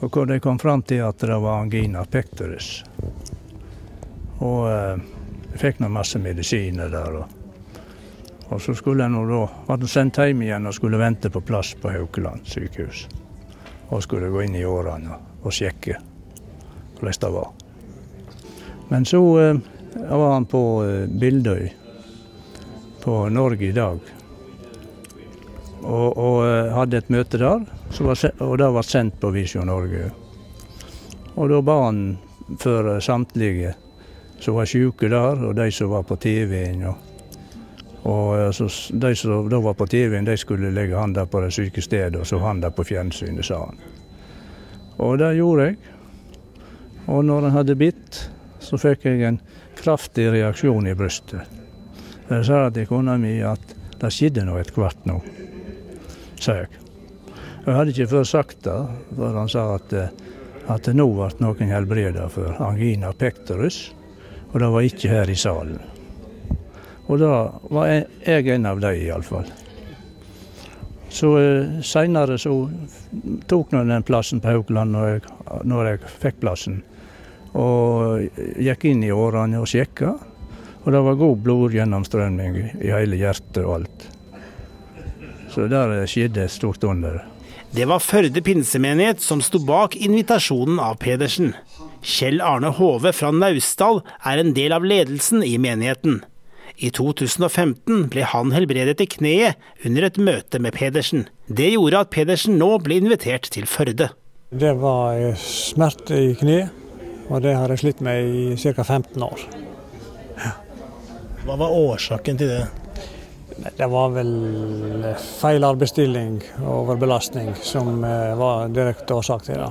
Og 0.00 0.08
hvor 0.08 0.26
de 0.26 0.40
kom 0.40 0.58
fram 0.58 0.82
til 0.82 1.04
at 1.04 1.20
det 1.20 1.36
var 1.44 1.60
angina 1.60 2.04
pectoris. 2.08 2.82
Og 4.40 4.68
eh, 4.72 5.08
jeg 5.52 5.60
fikk 5.60 5.82
nå 5.84 5.92
masse 5.92 6.18
medisiner 6.18 6.88
der. 6.92 7.22
og 7.22 7.40
og 8.48 8.62
så 8.62 8.74
skulle 8.74 9.02
jeg 9.02 9.10
nå 9.10 9.24
da, 9.26 9.44
var 9.66 9.86
sendt 9.88 10.18
hjem 10.20 10.42
igjen 10.44 10.68
og 10.68 10.74
skulle 10.76 11.00
vente 11.00 11.30
på 11.32 11.40
plass 11.40 11.72
på 11.80 11.90
Haukeland 11.90 12.44
sykehus. 12.46 13.06
og 13.88 14.02
skulle 14.02 14.30
gå 14.32 14.42
inn 14.42 14.54
i 14.56 14.64
årene 14.64 15.16
og 15.42 15.52
sjekke 15.52 15.96
hvordan 16.98 17.20
det 17.20 17.30
var. 17.34 17.48
Men 18.88 19.04
så 19.04 19.20
eh, 19.40 19.58
var 20.10 20.32
han 20.32 20.46
på 20.46 20.62
eh, 20.84 21.08
Bildøy 21.08 21.72
på 23.04 23.28
Norge 23.28 23.68
i 23.68 23.72
dag. 23.72 24.13
Og, 25.84 26.16
og 26.16 26.36
eh, 26.48 26.72
hadde 26.72 27.00
et 27.02 27.10
møte 27.12 27.38
der, 27.40 27.64
var, 28.00 28.20
og 28.40 28.54
det 28.60 28.68
ble 28.72 28.84
sendt 28.88 29.18
på 29.20 29.32
Visjon 29.34 29.68
Norge. 29.68 30.10
Og 31.34 31.50
da 31.50 31.60
ba 31.64 31.80
han 31.86 32.04
for 32.60 32.94
samtlige 33.04 33.74
som 34.40 34.54
var 34.54 34.68
syke 34.68 35.08
der, 35.08 35.44
og 35.44 35.54
de 35.56 35.70
som 35.72 35.90
var 35.90 36.02
på 36.08 36.16
TV-en. 36.20 36.84
Og, 36.90 36.94
og 38.04 38.46
altså, 38.46 38.68
De 38.92 39.14
som 39.16 39.48
da 39.48 39.60
var 39.60 39.74
på 39.74 39.86
TV-en, 39.86 40.24
de 40.24 40.36
skulle 40.36 40.72
legge 40.74 40.98
handa 40.98 41.26
på 41.26 41.40
det 41.40 41.52
syke 41.54 41.82
stedet, 41.82 42.20
og 42.20 42.26
så 42.26 42.38
handa 42.38 42.70
på 42.70 42.84
fjernsynet, 42.84 43.44
sa 43.44 43.62
han. 43.64 43.80
Og 44.98 45.18
det 45.18 45.34
gjorde 45.36 45.68
jeg. 45.70 45.76
Og 47.06 47.24
når 47.24 47.48
han 47.48 47.56
hadde 47.58 47.76
bitt, 47.76 48.20
så 48.60 48.78
fikk 48.80 49.04
jeg 49.08 49.24
en 49.28 49.40
kraftig 49.76 50.30
reaksjon 50.32 50.86
i 50.88 50.94
brystet. 50.96 51.40
Jeg 52.30 52.44
sa 52.46 52.68
til 52.72 52.86
kona 52.88 53.18
mi 53.20 53.36
at 53.44 53.74
det 54.00 54.12
skjedde 54.12 54.46
noe 54.46 54.62
etter 54.62 54.80
hvert 54.80 55.08
nå, 55.08 55.18
sa 56.40 56.60
jeg. 56.62 56.70
Jeg 57.64 57.76
hadde 57.78 57.94
ikke 57.94 58.10
før 58.10 58.28
sagt 58.28 58.64
det, 58.66 58.76
for 59.16 59.38
han 59.38 59.48
sa 59.48 59.66
at, 59.78 59.94
at 60.74 60.88
nå 60.92 61.06
ble 61.16 61.30
noen 61.40 61.72
helbreda 61.72 62.28
for 62.32 62.56
angina 62.64 63.12
pectorus, 63.16 63.86
og 64.52 64.60
det 64.60 64.70
var 64.76 64.88
ikke 64.88 65.12
her 65.12 65.32
i 65.32 65.38
salen. 65.38 65.80
Og 67.08 67.20
da 67.20 67.34
var 67.72 67.90
jeg 67.90 68.48
en 68.54 68.66
av 68.68 68.80
dem, 68.80 68.96
iallfall. 69.06 69.48
Så 71.14 71.30
eh, 71.38 71.80
seinere 71.86 72.38
så 72.42 72.52
tok 73.46 73.72
nå 73.72 73.84
den 73.86 74.06
plassen 74.06 74.40
på 74.42 74.50
Haukeland 74.50 74.96
når 74.96 75.08
jeg, 75.08 75.24
når 75.70 75.90
jeg 75.90 76.12
fikk 76.24 76.40
plassen. 76.42 76.80
Og 77.54 78.24
gikk 78.58 78.88
inn 78.90 79.04
i 79.06 79.12
årene 79.14 79.60
og 79.62 79.68
sjekka. 79.70 80.16
Og 80.84 80.90
det 80.92 81.04
var 81.06 81.20
god 81.20 81.44
blodgjennomstrømning 81.44 82.58
i 82.82 82.90
hele 82.90 83.20
hjertet 83.20 83.62
og 83.62 83.76
alt. 83.78 84.08
Så 85.54 85.68
der 85.70 85.94
skjedde 86.10 86.44
et 86.48 86.50
stort 86.50 86.82
under. 86.84 87.22
Det 87.74 87.86
var 87.90 88.02
Førde 88.02 88.42
pinsemenighet 88.42 89.22
som 89.22 89.40
sto 89.42 89.58
bak 89.62 89.96
invitasjonen 89.96 90.80
av 90.82 90.98
Pedersen. 91.02 91.54
Kjell 92.02 92.42
Arne 92.42 92.70
Hove 92.74 93.10
fra 93.14 93.30
Naustdal 93.34 94.02
er 94.26 94.42
en 94.42 94.52
del 94.54 94.74
av 94.74 94.86
ledelsen 94.86 95.42
i 95.46 95.56
menigheten. 95.58 96.20
I 96.76 96.90
2015 96.90 98.08
ble 98.10 98.26
han 98.26 98.50
helbredet 98.54 99.02
i 99.02 99.08
kneet 99.10 99.86
under 99.86 100.06
et 100.08 100.18
møte 100.18 100.58
med 100.62 100.74
Pedersen. 100.74 101.28
Det 101.46 101.70
gjorde 101.76 102.02
at 102.02 102.12
Pedersen 102.14 102.58
nå 102.58 102.70
ble 102.82 102.98
invitert 103.02 103.46
til 103.54 103.66
Førde. 103.70 104.10
Det 104.54 104.74
var 104.78 105.34
smerte 105.38 106.18
i 106.18 106.32
kneet, 106.38 106.70
og 107.30 107.42
det 107.46 107.54
har 107.58 107.70
jeg 107.70 107.82
slitt 107.82 108.02
med 108.02 108.26
i 108.26 108.46
ca. 108.58 108.82
15 108.82 109.22
år. 109.22 109.46
Hva 111.44 111.58
var 111.60 111.74
årsaken 111.74 112.38
til 112.40 112.50
det? 112.54 112.64
Det 113.54 113.86
var 113.86 114.10
vel 114.16 114.32
feil 115.38 115.64
arbeidsstilling 115.64 116.40
og 116.64 116.70
overbelastning 116.80 117.52
som 117.62 118.02
eh, 118.04 118.32
var 118.38 118.72
direkte 118.74 119.14
årsak 119.14 119.46
til 119.46 119.60
det. 119.62 119.70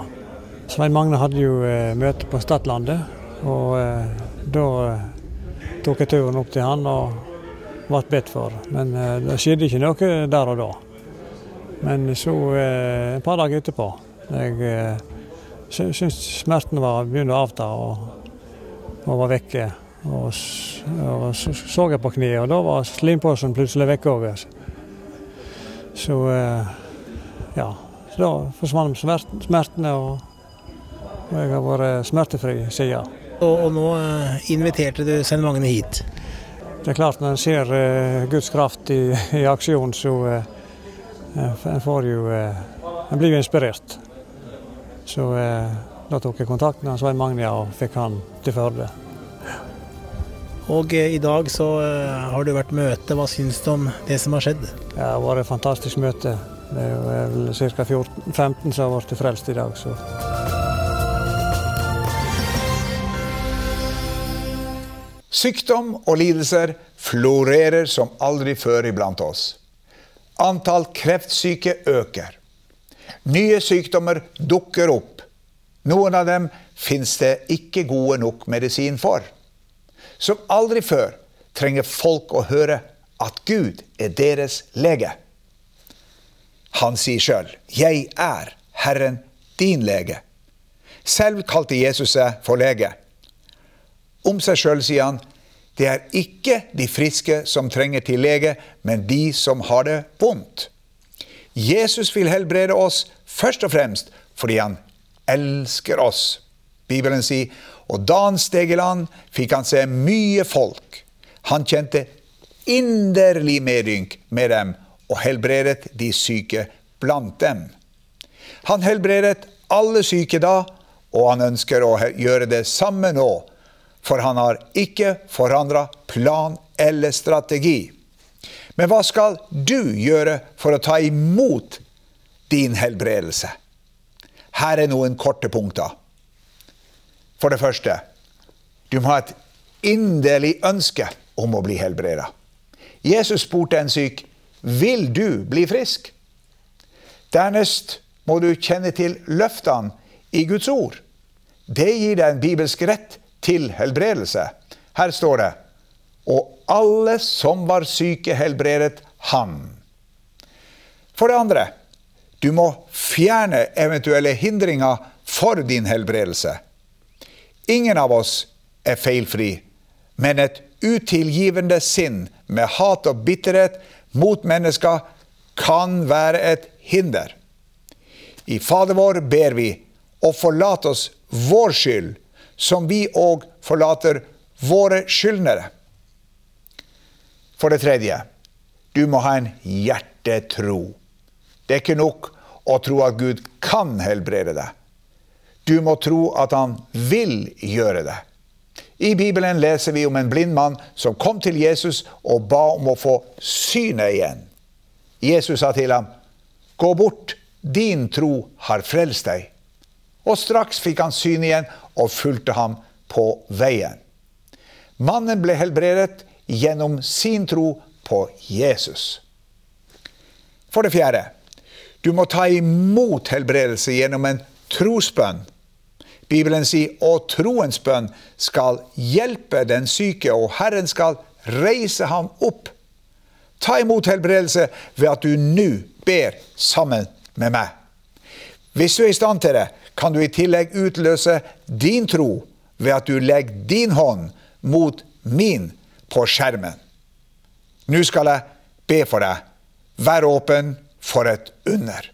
Svein 0.72 0.96
Magne 0.96 1.20
hadde 1.20 1.42
jo 1.42 1.58
eh, 1.68 1.92
møte 2.00 2.30
på 2.32 2.40
Stadlandet, 2.40 3.04
og 3.44 3.76
eh, 3.82 4.24
da 4.56 4.66
tok 5.84 6.00
jeg 6.00 6.14
turen 6.16 6.40
opp 6.40 6.54
til 6.54 6.64
han 6.64 6.88
og 6.88 7.18
ble 7.90 8.02
bedt 8.10 8.32
for. 8.32 8.56
Men 8.72 8.96
eh, 8.96 9.20
det 9.26 9.38
skjedde 9.44 9.68
ikke 9.68 9.84
noe 9.84 10.12
der 10.32 10.54
og 10.54 10.62
da. 10.64 10.72
Men 11.84 12.08
så, 12.16 12.34
eh, 12.56 13.18
et 13.18 13.26
par 13.26 13.42
dager 13.42 13.60
etterpå, 13.60 13.90
jeg 14.32 14.60
eh, 14.64 15.04
syntes 15.68 16.22
smerten 16.40 16.80
var 16.80 17.10
begynte 17.10 17.36
å 17.36 17.44
avta 17.44 17.68
og, 17.76 18.12
og 19.04 19.26
var 19.26 19.36
vekke. 19.36 19.72
Og, 20.04 20.34
og, 21.00 21.30
så 21.36 21.54
så 21.56 21.88
jeg 21.92 22.02
på 22.04 22.12
kneet, 22.18 22.42
og 22.42 22.50
da 22.52 22.60
var 22.66 22.84
slimposen 22.88 23.56
plutselig 23.56 23.88
vekke 23.94 24.12
over. 24.12 24.46
Så 25.96 26.18
ja, 27.56 27.70
så 28.16 28.22
da 28.22 28.32
forsvant 28.58 28.98
smertene, 29.00 29.94
og, 29.94 30.20
og 31.32 31.36
jeg 31.38 31.52
har 31.54 31.64
vært 31.66 32.10
smertefri 32.10 32.58
siden. 32.74 33.22
Og, 33.44 33.66
og 33.66 33.72
nå 33.76 33.88
eh, 33.98 34.52
inviterte 34.54 35.06
du 35.08 35.16
Svein 35.26 35.44
Magne 35.44 35.72
hit. 35.72 36.04
Det 36.84 36.92
er 36.92 37.00
klart, 37.00 37.22
når 37.24 37.34
en 37.34 37.40
ser 37.40 37.70
uh, 37.72 38.26
Guds 38.32 38.50
kraft 38.52 38.92
i, 38.92 39.16
i 39.40 39.46
aksjon, 39.48 39.94
så 39.96 40.14
uh, 40.20 41.68
en 41.72 41.84
får 41.84 42.10
jo 42.12 42.26
uh, 42.28 42.64
En 43.12 43.20
blir 43.20 43.34
jo 43.34 43.38
inspirert. 43.38 44.00
Så 45.06 45.28
da 46.10 46.20
tok 46.24 46.40
jeg 46.40 46.48
kontakt 46.50 46.82
med 46.82 46.98
Svein 46.98 47.20
Magne 47.20 47.46
og 47.52 47.76
fikk 47.78 48.00
han 48.00 48.16
til 48.42 48.56
Førde. 48.56 48.88
Og 50.72 50.94
i 50.96 51.20
dag 51.20 51.50
så 51.52 51.66
har 52.32 52.46
du 52.48 52.54
vært 52.56 52.72
møte. 52.72 53.16
Hva 53.18 53.26
syns 53.28 53.60
du 53.66 53.72
om 53.74 53.90
det 54.08 54.16
som 54.24 54.36
har 54.38 54.46
skjedd? 54.46 54.62
Det 54.94 55.02
har 55.02 55.20
vært 55.20 55.44
et 55.44 55.50
fantastisk 55.50 56.00
møte. 56.00 56.38
Det 56.74 56.86
er 56.88 57.34
vel 57.34 57.50
ca. 57.52 57.84
15 57.84 58.72
som 58.72 58.94
har 58.96 59.04
blitt 59.04 59.20
frelst 59.20 59.52
i 59.52 59.58
dag. 59.58 59.76
så... 59.76 59.92
Sykdom 65.34 65.98
og 65.98 66.16
lidelser 66.22 66.78
florerer 66.96 67.90
som 67.90 68.14
aldri 68.24 68.56
før 68.56 68.88
iblant 68.88 69.20
oss. 69.20 69.58
Antall 70.40 70.88
kreftsyke 70.96 71.82
øker. 71.90 72.38
Nye 73.28 73.60
sykdommer 73.60 74.22
dukker 74.40 74.94
opp. 74.94 75.26
Noen 75.92 76.16
av 76.16 76.30
dem 76.30 76.48
fins 76.80 77.18
det 77.20 77.42
ikke 77.52 77.84
gode 77.90 78.22
nok 78.24 78.48
medisin 78.48 78.96
for. 79.02 79.26
Som 80.24 80.40
aldri 80.48 80.80
før 80.86 81.18
trenger 81.58 81.84
folk 81.84 82.32
å 82.32 82.46
høre 82.48 82.80
at 83.24 83.42
Gud 83.48 83.84
er 84.00 84.14
deres 84.16 84.62
lege. 84.74 85.12
Han 86.80 86.96
sier 86.98 87.20
sjøl 87.20 87.50
'Jeg 87.68 88.08
er 88.18 88.56
Herren 88.72 89.20
din 89.60 89.84
lege'. 89.84 90.22
Selv 91.04 91.44
kalte 91.44 91.76
Jesus 91.76 92.16
seg 92.16 92.40
for 92.44 92.56
lege. 92.56 92.94
Om 94.24 94.40
seg 94.40 94.58
sjøl 94.58 94.84
sier 94.84 95.04
han 95.04 95.20
det 95.78 95.88
er 95.90 96.04
ikke 96.14 96.60
de 96.78 96.88
friske 96.88 97.46
som 97.50 97.70
trenger 97.70 98.00
til 98.00 98.20
lege, 98.20 98.56
men 98.84 99.08
de 99.08 99.34
som 99.34 99.60
har 99.60 99.84
det 99.84 100.04
vondt. 100.22 100.70
Jesus 101.56 102.16
vil 102.16 102.30
helbrede 102.30 102.74
oss 102.74 103.08
først 103.26 103.64
og 103.64 103.72
fremst 103.72 104.12
fordi 104.36 104.58
han 104.58 104.78
elsker 105.28 106.00
oss. 106.00 106.42
Bibelen 106.88 107.24
sier 107.26 107.50
og 107.92 108.06
da 108.08 108.20
han 108.26 108.40
steg 108.42 108.72
i 108.72 108.80
land, 108.80 109.08
fikk 109.34 109.56
han 109.58 109.68
se 109.68 109.86
mye 109.90 110.46
folk. 110.48 111.04
Han 111.52 111.66
kjente 111.68 112.06
inderlig 112.72 113.60
medynk 113.64 114.18
med 114.30 114.54
dem 114.54 114.76
og 115.12 115.20
helbredet 115.24 115.90
de 116.00 116.12
syke 116.16 116.68
blant 117.04 117.36
dem. 117.44 117.66
Han 118.72 118.86
helbredet 118.86 119.50
alle 119.74 120.04
syke 120.06 120.40
da, 120.40 120.62
og 121.14 121.28
han 121.30 121.50
ønsker 121.52 121.84
å 121.84 121.98
gjøre 122.18 122.48
det 122.50 122.64
samme 122.70 123.12
nå 123.16 123.32
for 124.04 124.20
han 124.20 124.38
har 124.38 124.60
ikke 124.74 125.16
forandra 125.32 125.88
plan 126.08 126.58
eller 126.78 127.12
strategi. 127.12 127.92
Men 128.76 128.90
hva 128.92 129.00
skal 129.06 129.38
du 129.50 129.94
gjøre 129.96 130.40
for 130.60 130.76
å 130.76 130.82
ta 130.84 130.98
imot 131.00 131.80
din 132.52 132.76
helbredelse? 132.76 133.48
Her 134.60 134.82
er 134.84 134.92
noen 134.92 135.16
korte 135.18 135.50
punkter. 135.50 135.96
For 137.44 137.52
det 137.52 137.60
første, 137.60 137.98
du 138.88 139.02
må 139.02 139.10
ha 139.12 139.18
et 139.20 139.34
inderlig 139.84 140.54
ønske 140.64 141.10
om 141.36 141.58
å 141.58 141.64
bli 141.66 141.76
helbreda. 141.76 142.30
Jesus 143.04 143.44
spurte 143.44 143.82
en 143.84 143.92
syk 143.92 144.24
vil 144.64 145.10
du 145.12 145.44
bli 145.44 145.66
frisk. 145.68 146.08
Dernest 147.36 147.98
må 148.32 148.40
du 148.40 148.54
kjenne 148.56 148.94
til 148.96 149.18
løftene 149.28 149.92
i 150.32 150.46
Guds 150.48 150.72
ord. 150.72 150.96
Det 151.68 151.90
gir 151.92 152.16
deg 152.16 152.30
en 152.30 152.42
bibelsk 152.46 152.88
rett 152.88 153.20
til 153.44 153.68
helbredelse. 153.76 154.48
Her 154.96 155.12
står 155.12 155.44
det 155.44 155.52
og 156.32 156.72
alle 156.72 157.18
som 157.20 157.66
var 157.68 157.84
syke, 157.84 158.32
helbredet 158.40 159.02
han. 159.34 159.58
For 161.12 161.28
det 161.28 161.36
andre, 161.36 161.66
du 162.40 162.54
må 162.56 162.70
fjerne 162.96 163.66
eventuelle 163.76 164.32
hindringer 164.40 165.04
for 165.28 165.60
din 165.68 165.90
helbredelse. 165.90 166.56
Ingen 167.68 167.98
av 167.98 168.12
oss 168.12 168.48
er 168.84 169.00
feilfri, 169.00 169.62
men 170.16 170.40
et 170.40 170.60
utilgivende 170.84 171.80
sinn 171.82 172.26
med 172.52 172.68
hat 172.78 173.08
og 173.08 173.24
bitterhet 173.28 173.80
mot 174.20 174.44
mennesker 174.44 175.06
kan 175.60 176.04
være 176.10 176.42
et 176.54 176.68
hinder. 176.84 177.32
I 178.46 178.60
Fader 178.60 178.98
vår 178.98 179.22
ber 179.32 179.56
vi, 179.56 179.70
og 180.24 180.36
forlat 180.36 180.86
oss 180.88 181.08
vår 181.30 181.76
skyld, 181.76 182.12
som 182.56 182.88
vi 182.88 183.06
òg 183.16 183.48
forlater 183.64 184.22
våre 184.64 185.04
skyldnere. 185.08 185.70
For 187.60 187.72
det 187.72 187.80
tredje, 187.84 188.20
du 188.92 189.06
må 189.08 189.24
ha 189.24 189.38
en 189.40 189.50
hjertetro. 189.64 190.94
Det 191.66 191.78
er 191.78 191.84
ikke 191.84 192.00
nok 192.00 192.34
å 192.68 192.78
tro 192.84 193.00
at 193.08 193.20
Gud 193.20 193.40
kan 193.64 193.96
helbrede 194.04 194.56
deg. 194.56 194.83
Du 195.64 195.80
må 195.82 195.96
tro 195.96 196.32
at 196.40 196.52
han 196.56 196.76
vil 196.92 197.54
gjøre 197.60 198.04
det. 198.04 198.18
I 199.04 199.16
Bibelen 199.16 199.60
leser 199.60 199.92
vi 199.92 200.06
om 200.06 200.16
en 200.16 200.30
blind 200.30 200.54
mann 200.54 200.76
som 200.96 201.16
kom 201.16 201.40
til 201.44 201.58
Jesus 201.60 202.04
og 202.24 202.48
ba 202.52 202.64
om 202.76 202.92
å 202.92 203.00
få 203.00 203.18
synet 203.40 204.16
igjen. 204.16 204.44
Jesus 205.24 205.60
sa 205.60 205.72
til 205.72 205.92
ham, 205.92 206.08
'Gå 206.78 206.94
bort, 206.96 207.36
din 207.62 208.10
tro 208.10 208.50
har 208.58 208.82
frelst 208.82 209.26
deg.' 209.26 209.50
Og 210.26 210.38
straks 210.38 210.80
fikk 210.80 211.00
han 211.00 211.12
syn 211.12 211.44
igjen 211.44 211.66
og 211.96 212.12
fulgte 212.12 212.54
ham 212.54 212.78
på 213.08 213.40
veien. 213.50 214.00
Mannen 214.98 215.42
ble 215.42 215.56
helbredet 215.60 216.24
gjennom 216.48 217.02
sin 217.02 217.48
tro 217.48 217.82
på 218.08 218.30
Jesus. 218.48 219.22
For 220.72 220.84
det 220.84 220.94
fjerde, 220.96 221.26
du 222.02 222.12
må 222.14 222.26
ta 222.26 222.48
imot 222.48 223.32
helbredelse 223.32 223.96
gjennom 223.96 224.26
en 224.26 224.42
trosbønn. 224.72 225.44
Bibelen 226.30 226.66
sier 226.66 226.96
og 227.04 227.28
troens 227.32 227.80
bønn 227.84 228.10
skal 228.38 228.80
hjelpe 228.96 229.64
den 229.70 229.88
syke, 229.90 230.34
og 230.34 230.52
Herren 230.60 230.88
skal 230.90 231.20
reise 231.64 232.08
ham 232.10 232.32
opp. 232.44 232.70
Ta 233.64 233.80
imot 233.80 234.08
helbredelse 234.10 234.68
ved 235.00 235.10
at 235.10 235.24
du 235.24 235.36
nå 235.40 235.70
ber 236.08 236.38
sammen 236.56 237.08
med 237.40 237.54
meg. 237.56 237.72
Hvis 238.74 238.98
du 238.98 239.04
er 239.06 239.14
i 239.14 239.18
stand 239.18 239.44
til 239.44 239.56
det, 239.56 239.68
kan 239.96 240.14
du 240.14 240.20
i 240.24 240.32
tillegg 240.34 240.74
utløse 240.76 241.38
din 241.68 242.08
tro 242.10 242.46
ved 242.82 242.96
at 242.96 243.08
du 243.08 243.20
legger 243.22 243.66
din 243.70 243.94
hånd 243.94 244.32
mot 244.62 245.04
min 245.24 245.70
på 246.12 246.26
skjermen. 246.28 246.80
Nå 247.88 248.02
skal 248.08 248.32
jeg 248.32 248.48
be 248.88 249.04
for 249.10 249.24
deg. 249.24 249.44
Vær 250.04 250.26
åpen 250.26 250.74
for 251.04 251.30
et 251.30 251.52
under. 251.70 252.13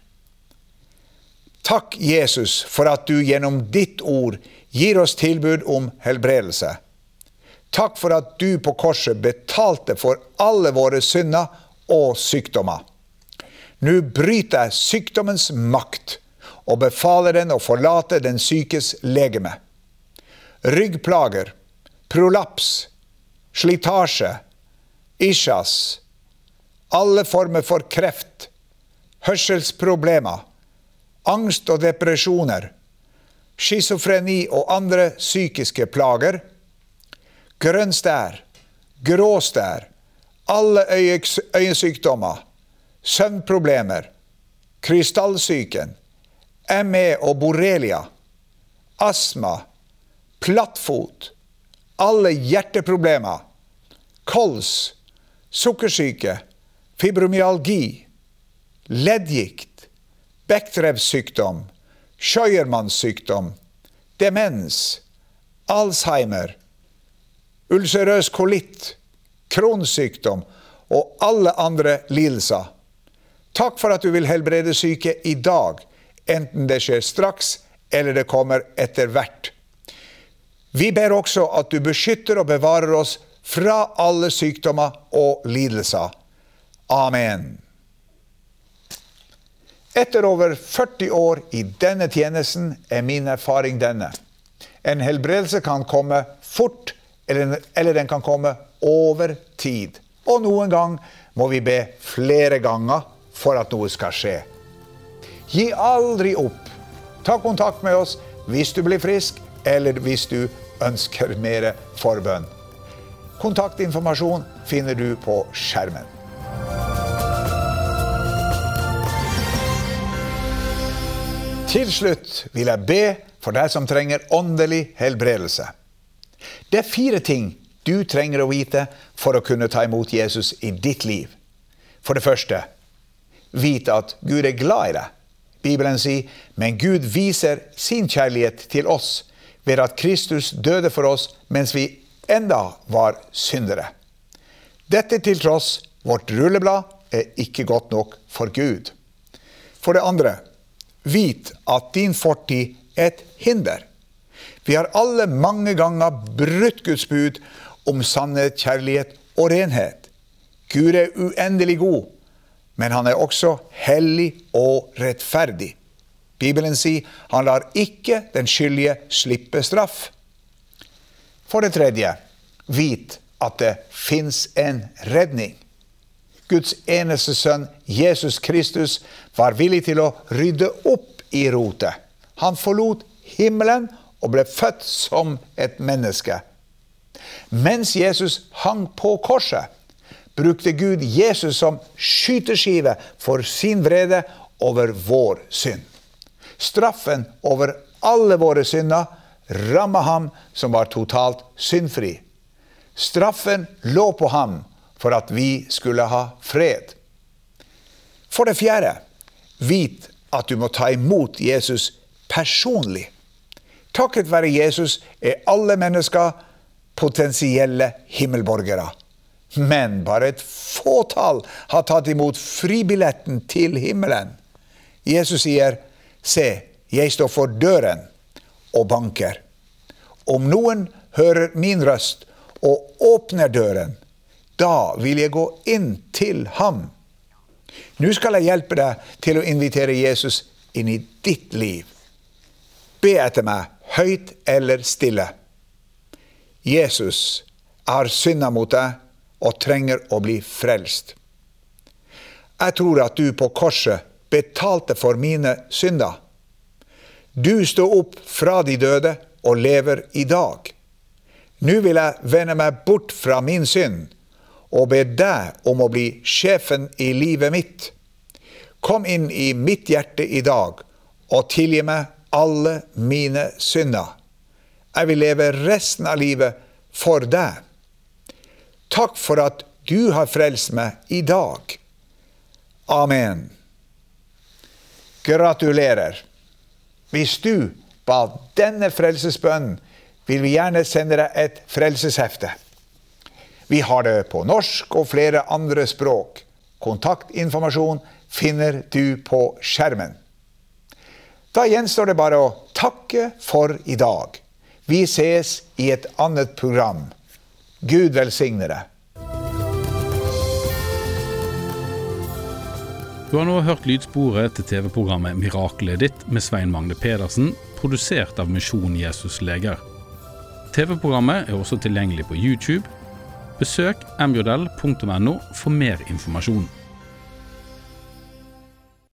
Takk, 1.70 2.00
Jesus, 2.02 2.62
for 2.66 2.88
at 2.90 3.06
du 3.06 3.20
gjennom 3.22 3.60
ditt 3.70 4.00
ord 4.02 4.40
gir 4.74 4.98
oss 4.98 5.12
tilbud 5.14 5.62
om 5.70 5.84
helbredelse. 6.02 6.72
Takk 7.70 7.94
for 7.98 8.10
at 8.10 8.32
du 8.42 8.56
på 8.58 8.72
korset 8.74 9.20
betalte 9.22 9.94
for 9.94 10.18
alle 10.42 10.72
våre 10.74 10.98
synder 10.98 11.46
og 11.86 12.18
sykdommer. 12.18 12.82
Nå 13.86 14.00
bryter 14.02 14.66
jeg 14.66 14.78
sykdommens 14.80 15.46
makt 15.54 16.16
og 16.66 16.82
befaler 16.82 17.38
den 17.38 17.54
å 17.54 17.60
forlate 17.62 18.18
den 18.26 18.42
sykes 18.42 18.96
legeme. 19.06 19.54
Ryggplager, 20.66 21.54
prolaps, 22.10 22.88
slitasje, 23.54 24.34
isjas, 25.22 26.00
alle 26.90 27.22
former 27.22 27.62
for 27.62 27.86
kreft, 27.86 28.50
hørselsproblemer, 29.30 30.49
angst 31.28 31.68
og 31.70 31.82
depresjoner, 31.82 32.70
schizofreni 33.60 34.46
og 34.48 34.70
andre 34.72 35.10
psykiske 35.18 35.86
plager, 35.92 36.40
grønn 37.60 37.92
stær, 37.92 38.40
grå 39.04 39.32
stær, 39.44 39.88
alle 40.50 40.86
øyesykdommer, 41.56 42.40
søvnproblemer, 43.02 44.08
krystallsyken, 44.80 45.96
ME 46.86 47.06
og 47.20 47.36
borrelia, 47.40 48.00
astma, 49.02 49.56
plattfot, 50.40 51.32
alle 52.00 52.32
hjerteproblemer, 52.32 53.42
kols, 54.24 54.94
sukkersyke, 55.50 56.38
fibromyalgi, 57.00 58.06
leddgikt, 58.90 59.69
Bechdrevs-sykdom, 60.50 61.64
Scheuermanns 62.18 62.94
sykdom, 62.94 63.52
demens, 64.18 65.00
Alzheimer, 65.70 66.56
ulcerøs 67.70 68.32
kolitt, 68.34 68.96
Crohns 69.50 69.94
sykdom 69.94 70.42
og 70.90 71.14
alle 71.22 71.54
andre 71.54 72.00
lidelser. 72.10 72.66
Takk 73.54 73.78
for 73.78 73.94
at 73.94 74.02
du 74.02 74.10
vil 74.10 74.26
helbrede 74.26 74.74
syke 74.74 75.14
i 75.22 75.36
dag, 75.38 75.78
enten 76.26 76.66
det 76.70 76.80
skjer 76.82 77.06
straks 77.06 77.54
eller 77.94 78.18
det 78.18 78.26
kommer 78.30 78.66
etter 78.74 79.10
hvert. 79.14 79.52
Vi 80.74 80.90
ber 80.94 81.14
også 81.14 81.46
at 81.62 81.70
du 81.70 81.78
beskytter 81.82 82.42
og 82.42 82.50
bevarer 82.50 82.94
oss 82.98 83.16
fra 83.46 83.92
alle 84.02 84.34
sykdommer 84.34 84.98
og 85.14 85.46
lidelser. 85.46 86.10
Amen. 86.90 87.52
Etter 89.94 90.24
over 90.24 90.54
40 90.54 91.10
år 91.10 91.40
i 91.50 91.62
denne 91.62 92.06
tjenesten 92.08 92.76
er 92.88 93.02
min 93.02 93.26
erfaring 93.28 93.80
denne. 93.80 94.12
En 94.82 95.00
helbredelse 95.02 95.60
kan 95.60 95.84
komme 95.84 96.22
fort, 96.42 96.94
eller, 97.26 97.94
den 97.94 98.08
kan 98.08 98.22
komme 98.22 98.54
over 98.80 99.34
tid. 99.56 99.98
Og 100.26 100.42
noen 100.42 100.70
gang 100.70 100.94
må 101.34 101.48
vi 101.50 101.60
be 101.60 101.78
flere 102.00 102.60
ganger 102.62 103.02
for 103.34 103.58
at 103.58 103.74
noe 103.74 103.90
skal 103.90 104.14
skje. 104.14 104.36
Gi 105.50 105.70
aldri 105.74 106.36
opp. 106.38 106.70
Ta 107.26 107.40
kontakt 107.42 107.82
med 107.82 107.98
oss 107.98 108.16
hvis 108.46 108.70
du 108.72 108.84
blir 108.86 109.02
frisk, 109.02 109.42
eller 109.66 109.98
hvis 110.00 110.28
du 110.30 110.46
ønsker 110.86 111.34
mer 111.42 111.72
forbønn. 111.98 112.46
Kontaktinformasjon 113.42 114.46
finner 114.70 114.94
du 114.94 115.16
på 115.24 115.42
skjermen. 115.52 116.19
Til 121.70 121.86
slutt 121.94 122.48
vil 122.50 122.66
jeg 122.66 122.82
be 122.82 123.02
for 123.38 123.54
deg 123.54 123.70
som 123.70 123.84
trenger 123.86 124.24
åndelig 124.34 124.88
helbredelse. 124.98 125.68
Det 126.66 126.80
er 126.80 126.88
fire 126.88 127.20
ting 127.22 127.52
du 127.86 128.02
trenger 128.02 128.42
å 128.42 128.48
vite 128.50 128.88
for 129.14 129.38
å 129.38 129.42
kunne 129.46 129.68
ta 129.70 129.84
imot 129.86 130.10
Jesus 130.10 130.50
i 130.66 130.72
ditt 130.74 131.06
liv. 131.06 131.30
For 132.02 132.18
det 132.18 132.24
første, 132.26 132.64
vite 133.54 133.94
at 134.02 134.16
Gud 134.26 134.48
er 134.50 134.58
glad 134.58 134.90
i 134.90 134.96
deg. 134.98 135.14
Bibelen 135.62 136.02
sier, 136.02 136.26
men 136.58 136.80
Gud 136.80 137.06
viser 137.06 137.62
sin 137.78 138.10
kjærlighet 138.10 138.66
til 138.72 138.90
oss 138.90 139.28
ved 139.68 139.78
at 139.78 139.94
Kristus 140.00 140.50
døde 140.50 140.90
for 140.90 141.06
oss 141.06 141.28
mens 141.54 141.76
vi 141.76 141.86
enda 142.26 142.64
var 142.90 143.22
syndere. 143.30 143.92
Dette 144.90 145.22
til 145.22 145.38
tross, 145.38 145.76
vårt 146.02 146.34
rulleblad 146.34 147.14
er 147.14 147.30
ikke 147.38 147.68
godt 147.68 147.94
nok 147.94 148.18
for 148.26 148.50
Gud. 148.50 148.90
For 149.78 149.94
det 149.94 150.02
andre, 150.02 150.40
Vit 151.02 151.52
at 151.68 151.92
din 151.94 152.14
fortid 152.14 152.76
er 152.96 153.12
et 153.12 153.24
hinder. 153.40 153.86
Vi 154.66 154.76
har 154.76 154.90
alle 154.94 155.26
mange 155.26 155.74
ganger 155.74 156.10
brutt 156.36 156.84
Guds 156.84 157.06
bud 157.08 157.40
om 157.88 158.02
sannhet, 158.04 158.58
kjærlighet 158.60 159.16
og 159.38 159.50
renhet. 159.52 160.10
Gud 160.70 160.94
er 160.94 161.14
uendelig 161.16 161.78
god, 161.80 162.06
men 162.76 162.92
han 162.92 163.08
er 163.10 163.18
også 163.18 163.56
hellig 163.86 164.32
og 164.54 164.92
rettferdig. 165.00 165.74
Bibelen 166.40 166.76
sier 166.78 167.08
han 167.32 167.48
lar 167.48 167.66
ikke 167.76 168.22
den 168.34 168.48
skyldige 168.48 168.96
slippe 169.12 169.62
straff. 169.66 170.08
For 171.50 171.64
det 171.64 171.74
tredje, 171.74 172.14
vit 172.70 173.18
at 173.42 173.58
det 173.60 173.74
fins 173.90 174.46
en 174.60 174.84
redning. 175.10 175.56
Guds 176.50 176.74
eneste 176.90 177.34
sønn, 177.38 177.68
Jesus 177.86 178.40
Kristus, 178.42 178.98
var 179.38 179.56
villig 179.58 179.84
til 179.86 180.02
å 180.02 180.10
rydde 180.34 180.70
opp 180.90 181.22
i 181.30 181.46
rotet. 181.52 181.94
Han 182.42 182.58
forlot 182.58 183.04
himmelen 183.36 183.88
og 184.20 184.34
ble 184.34 184.44
født 184.48 184.82
som 184.84 185.36
et 185.56 185.78
menneske. 185.78 186.40
Mens 187.50 187.94
Jesus 187.96 188.46
hang 188.64 188.86
på 188.98 189.16
korset, 189.24 189.70
brukte 190.36 190.72
Gud 190.72 191.02
Jesus 191.04 191.58
som 191.60 191.78
skyteskive 191.96 192.94
for 193.20 193.44
sin 193.44 193.84
vrede 193.84 194.22
over 194.64 194.94
vår 194.94 195.42
synd. 195.48 195.84
Straffen 196.60 197.24
over 197.42 197.74
alle 198.04 198.36
våre 198.40 198.64
synder 198.64 199.06
ramma 199.72 200.00
ham 200.04 200.28
som 200.52 200.72
var 200.72 200.90
totalt 200.92 201.44
syndfri. 201.56 202.20
Straffen 202.94 203.66
lå 203.82 204.10
på 204.12 204.28
ham 204.28 204.60
for 205.00 205.14
at 205.16 205.30
vi 205.32 205.66
skulle 205.72 206.04
ha 206.06 206.22
fred. 206.44 206.94
For 208.30 208.44
det 208.44 208.58
fjerde, 208.60 208.94
vit 209.58 210.10
at 210.30 210.48
du 210.48 210.56
må 210.60 210.68
ta 210.68 210.90
imot 210.92 211.40
Jesus 211.40 211.90
personlig. 212.30 213.08
Takket 213.96 214.30
være 214.30 214.52
Jesus 214.52 215.00
er 215.20 215.42
alle 215.50 215.76
mennesker 215.80 216.36
potensielle 217.00 217.92
himmelborgere. 218.06 218.90
Men 219.56 220.02
bare 220.06 220.30
et 220.30 220.42
fåtall 220.44 221.40
har 221.72 221.86
tatt 221.88 222.08
imot 222.12 222.38
fribilletten 222.38 223.42
til 223.50 223.78
himmelen. 223.82 224.36
Jesus 225.04 225.42
sier, 225.42 225.80
'Se, 226.22 226.62
jeg 226.92 227.12
står 227.12 227.28
for 227.28 227.46
døren 227.46 228.06
og 228.74 228.88
banker.' 228.88 229.40
Om 230.26 230.50
noen 230.50 230.88
hører 231.16 231.50
min 231.54 231.82
røst 231.82 232.26
og 232.62 232.92
åpner 233.00 233.48
døren, 233.48 233.96
da 234.60 234.94
vil 235.00 235.20
jeg 235.22 235.32
gå 235.32 235.46
inn 235.72 235.92
til 236.12 236.44
ham. 236.58 236.88
Nå 238.00 238.12
skal 238.16 238.36
jeg 238.38 238.50
hjelpe 238.50 238.76
deg 238.78 239.12
til 239.24 239.40
å 239.40 239.46
invitere 239.46 239.96
Jesus 239.96 240.42
inn 240.76 240.90
i 240.90 240.98
ditt 241.24 241.54
liv. 241.56 241.86
Be 243.00 243.16
etter 243.22 243.46
meg, 243.46 243.70
høyt 243.96 244.34
eller 244.48 244.84
stille. 244.84 245.30
Jesus, 246.66 247.42
jeg 247.86 247.94
har 247.94 248.12
synda 248.12 248.50
mot 248.52 248.68
deg 248.70 249.00
og 249.40 249.56
trenger 249.62 250.04
å 250.12 250.20
bli 250.20 250.38
frelst. 250.44 251.14
Jeg 252.60 252.76
tror 252.76 253.00
at 253.06 253.16
du 253.16 253.32
på 253.32 253.48
korset 253.56 254.04
betalte 254.30 254.94
for 254.94 255.16
mine 255.16 255.54
synder. 255.72 256.20
Du 257.32 257.64
sto 257.66 257.86
opp 257.96 258.18
fra 258.26 258.60
de 258.66 258.76
døde 258.76 259.14
og 259.48 259.56
lever 259.56 260.04
i 260.12 260.26
dag. 260.28 260.68
Nå 261.64 261.80
vil 261.84 261.96
jeg 261.96 262.32
vende 262.32 262.56
meg 262.58 262.82
bort 262.84 263.14
fra 263.16 263.40
min 263.44 263.64
synd 263.68 264.10
og 264.70 264.90
be 264.92 265.02
deg 265.04 265.66
om 265.68 265.82
å 265.82 265.90
bli 265.90 266.20
sjefen 266.26 266.88
i 266.98 267.10
livet 267.16 267.52
mitt. 267.52 267.90
Kom 268.80 269.06
inn 269.06 269.28
i 269.30 269.52
mitt 269.54 269.90
hjerte 269.90 270.24
i 270.24 270.42
dag 270.46 270.80
og 271.30 271.50
tilgi 271.52 271.82
meg 271.86 272.10
alle 272.34 272.80
mine 272.94 273.50
synder. 273.58 274.16
Jeg 274.94 275.10
vil 275.10 275.22
leve 275.22 275.50
resten 275.54 276.08
av 276.10 276.18
livet 276.18 276.58
for 276.94 277.26
deg. 277.26 277.60
Takk 278.90 279.18
for 279.18 279.42
at 279.42 279.64
du 279.86 280.10
har 280.14 280.30
frelst 280.30 280.72
meg 280.74 280.98
i 281.10 281.20
dag. 281.26 281.76
Amen. 282.90 283.48
Gratulerer. 285.26 286.18
Hvis 287.10 287.36
du 287.42 287.70
ba 288.06 288.24
denne 288.58 288.90
frelsesbønnen, 288.90 289.78
vil 290.26 290.42
vi 290.44 290.54
gjerne 290.54 290.82
sende 290.86 291.18
deg 291.18 291.38
et 291.38 291.62
frelseshefte. 291.70 292.52
Vi 293.70 293.80
har 293.80 294.02
det 294.02 294.24
på 294.32 294.40
norsk 294.42 294.96
og 294.98 295.04
flere 295.12 295.44
andre 295.46 295.84
språk. 295.86 296.40
Kontaktinformasjon 296.82 298.00
finner 298.26 298.80
du 298.90 299.14
på 299.22 299.44
skjermen. 299.62 300.16
Da 301.54 301.68
gjenstår 301.70 302.10
det 302.10 302.16
bare 302.18 302.40
å 302.42 302.48
takke 302.74 303.28
for 303.38 303.76
i 303.86 303.94
dag. 303.94 304.40
Vi 304.90 305.04
ses 305.06 305.60
i 305.78 305.92
et 305.94 306.10
annet 306.18 306.56
program. 306.58 307.12
Gud 307.78 308.18
velsigne 308.18 308.66
deg. 308.74 308.90
Du 313.30 313.36
har 313.38 313.46
nå 313.46 313.60
hørt 313.62 313.86
lydsporet 313.86 314.58
til 314.58 314.66
TV-programmet 314.66 315.38
'Mirakelet 315.38 316.02
ditt' 316.02 316.26
med 316.26 316.42
Svein 316.42 316.74
Magne 316.74 316.98
Pedersen, 316.98 317.52
produsert 317.78 318.42
av 318.42 318.50
Misjon 318.50 318.98
Jesus 318.98 319.38
Leger. 319.38 319.78
TV-programmet 320.74 321.46
er 321.46 321.54
også 321.54 321.78
tilgjengelig 321.78 322.26
på 322.26 322.34
YouTube. 322.34 322.82
Besøk 323.60 324.06
mjodell.no 324.32 325.34
for 325.52 325.70
mer 325.70 326.00
informasjon. 326.08 326.79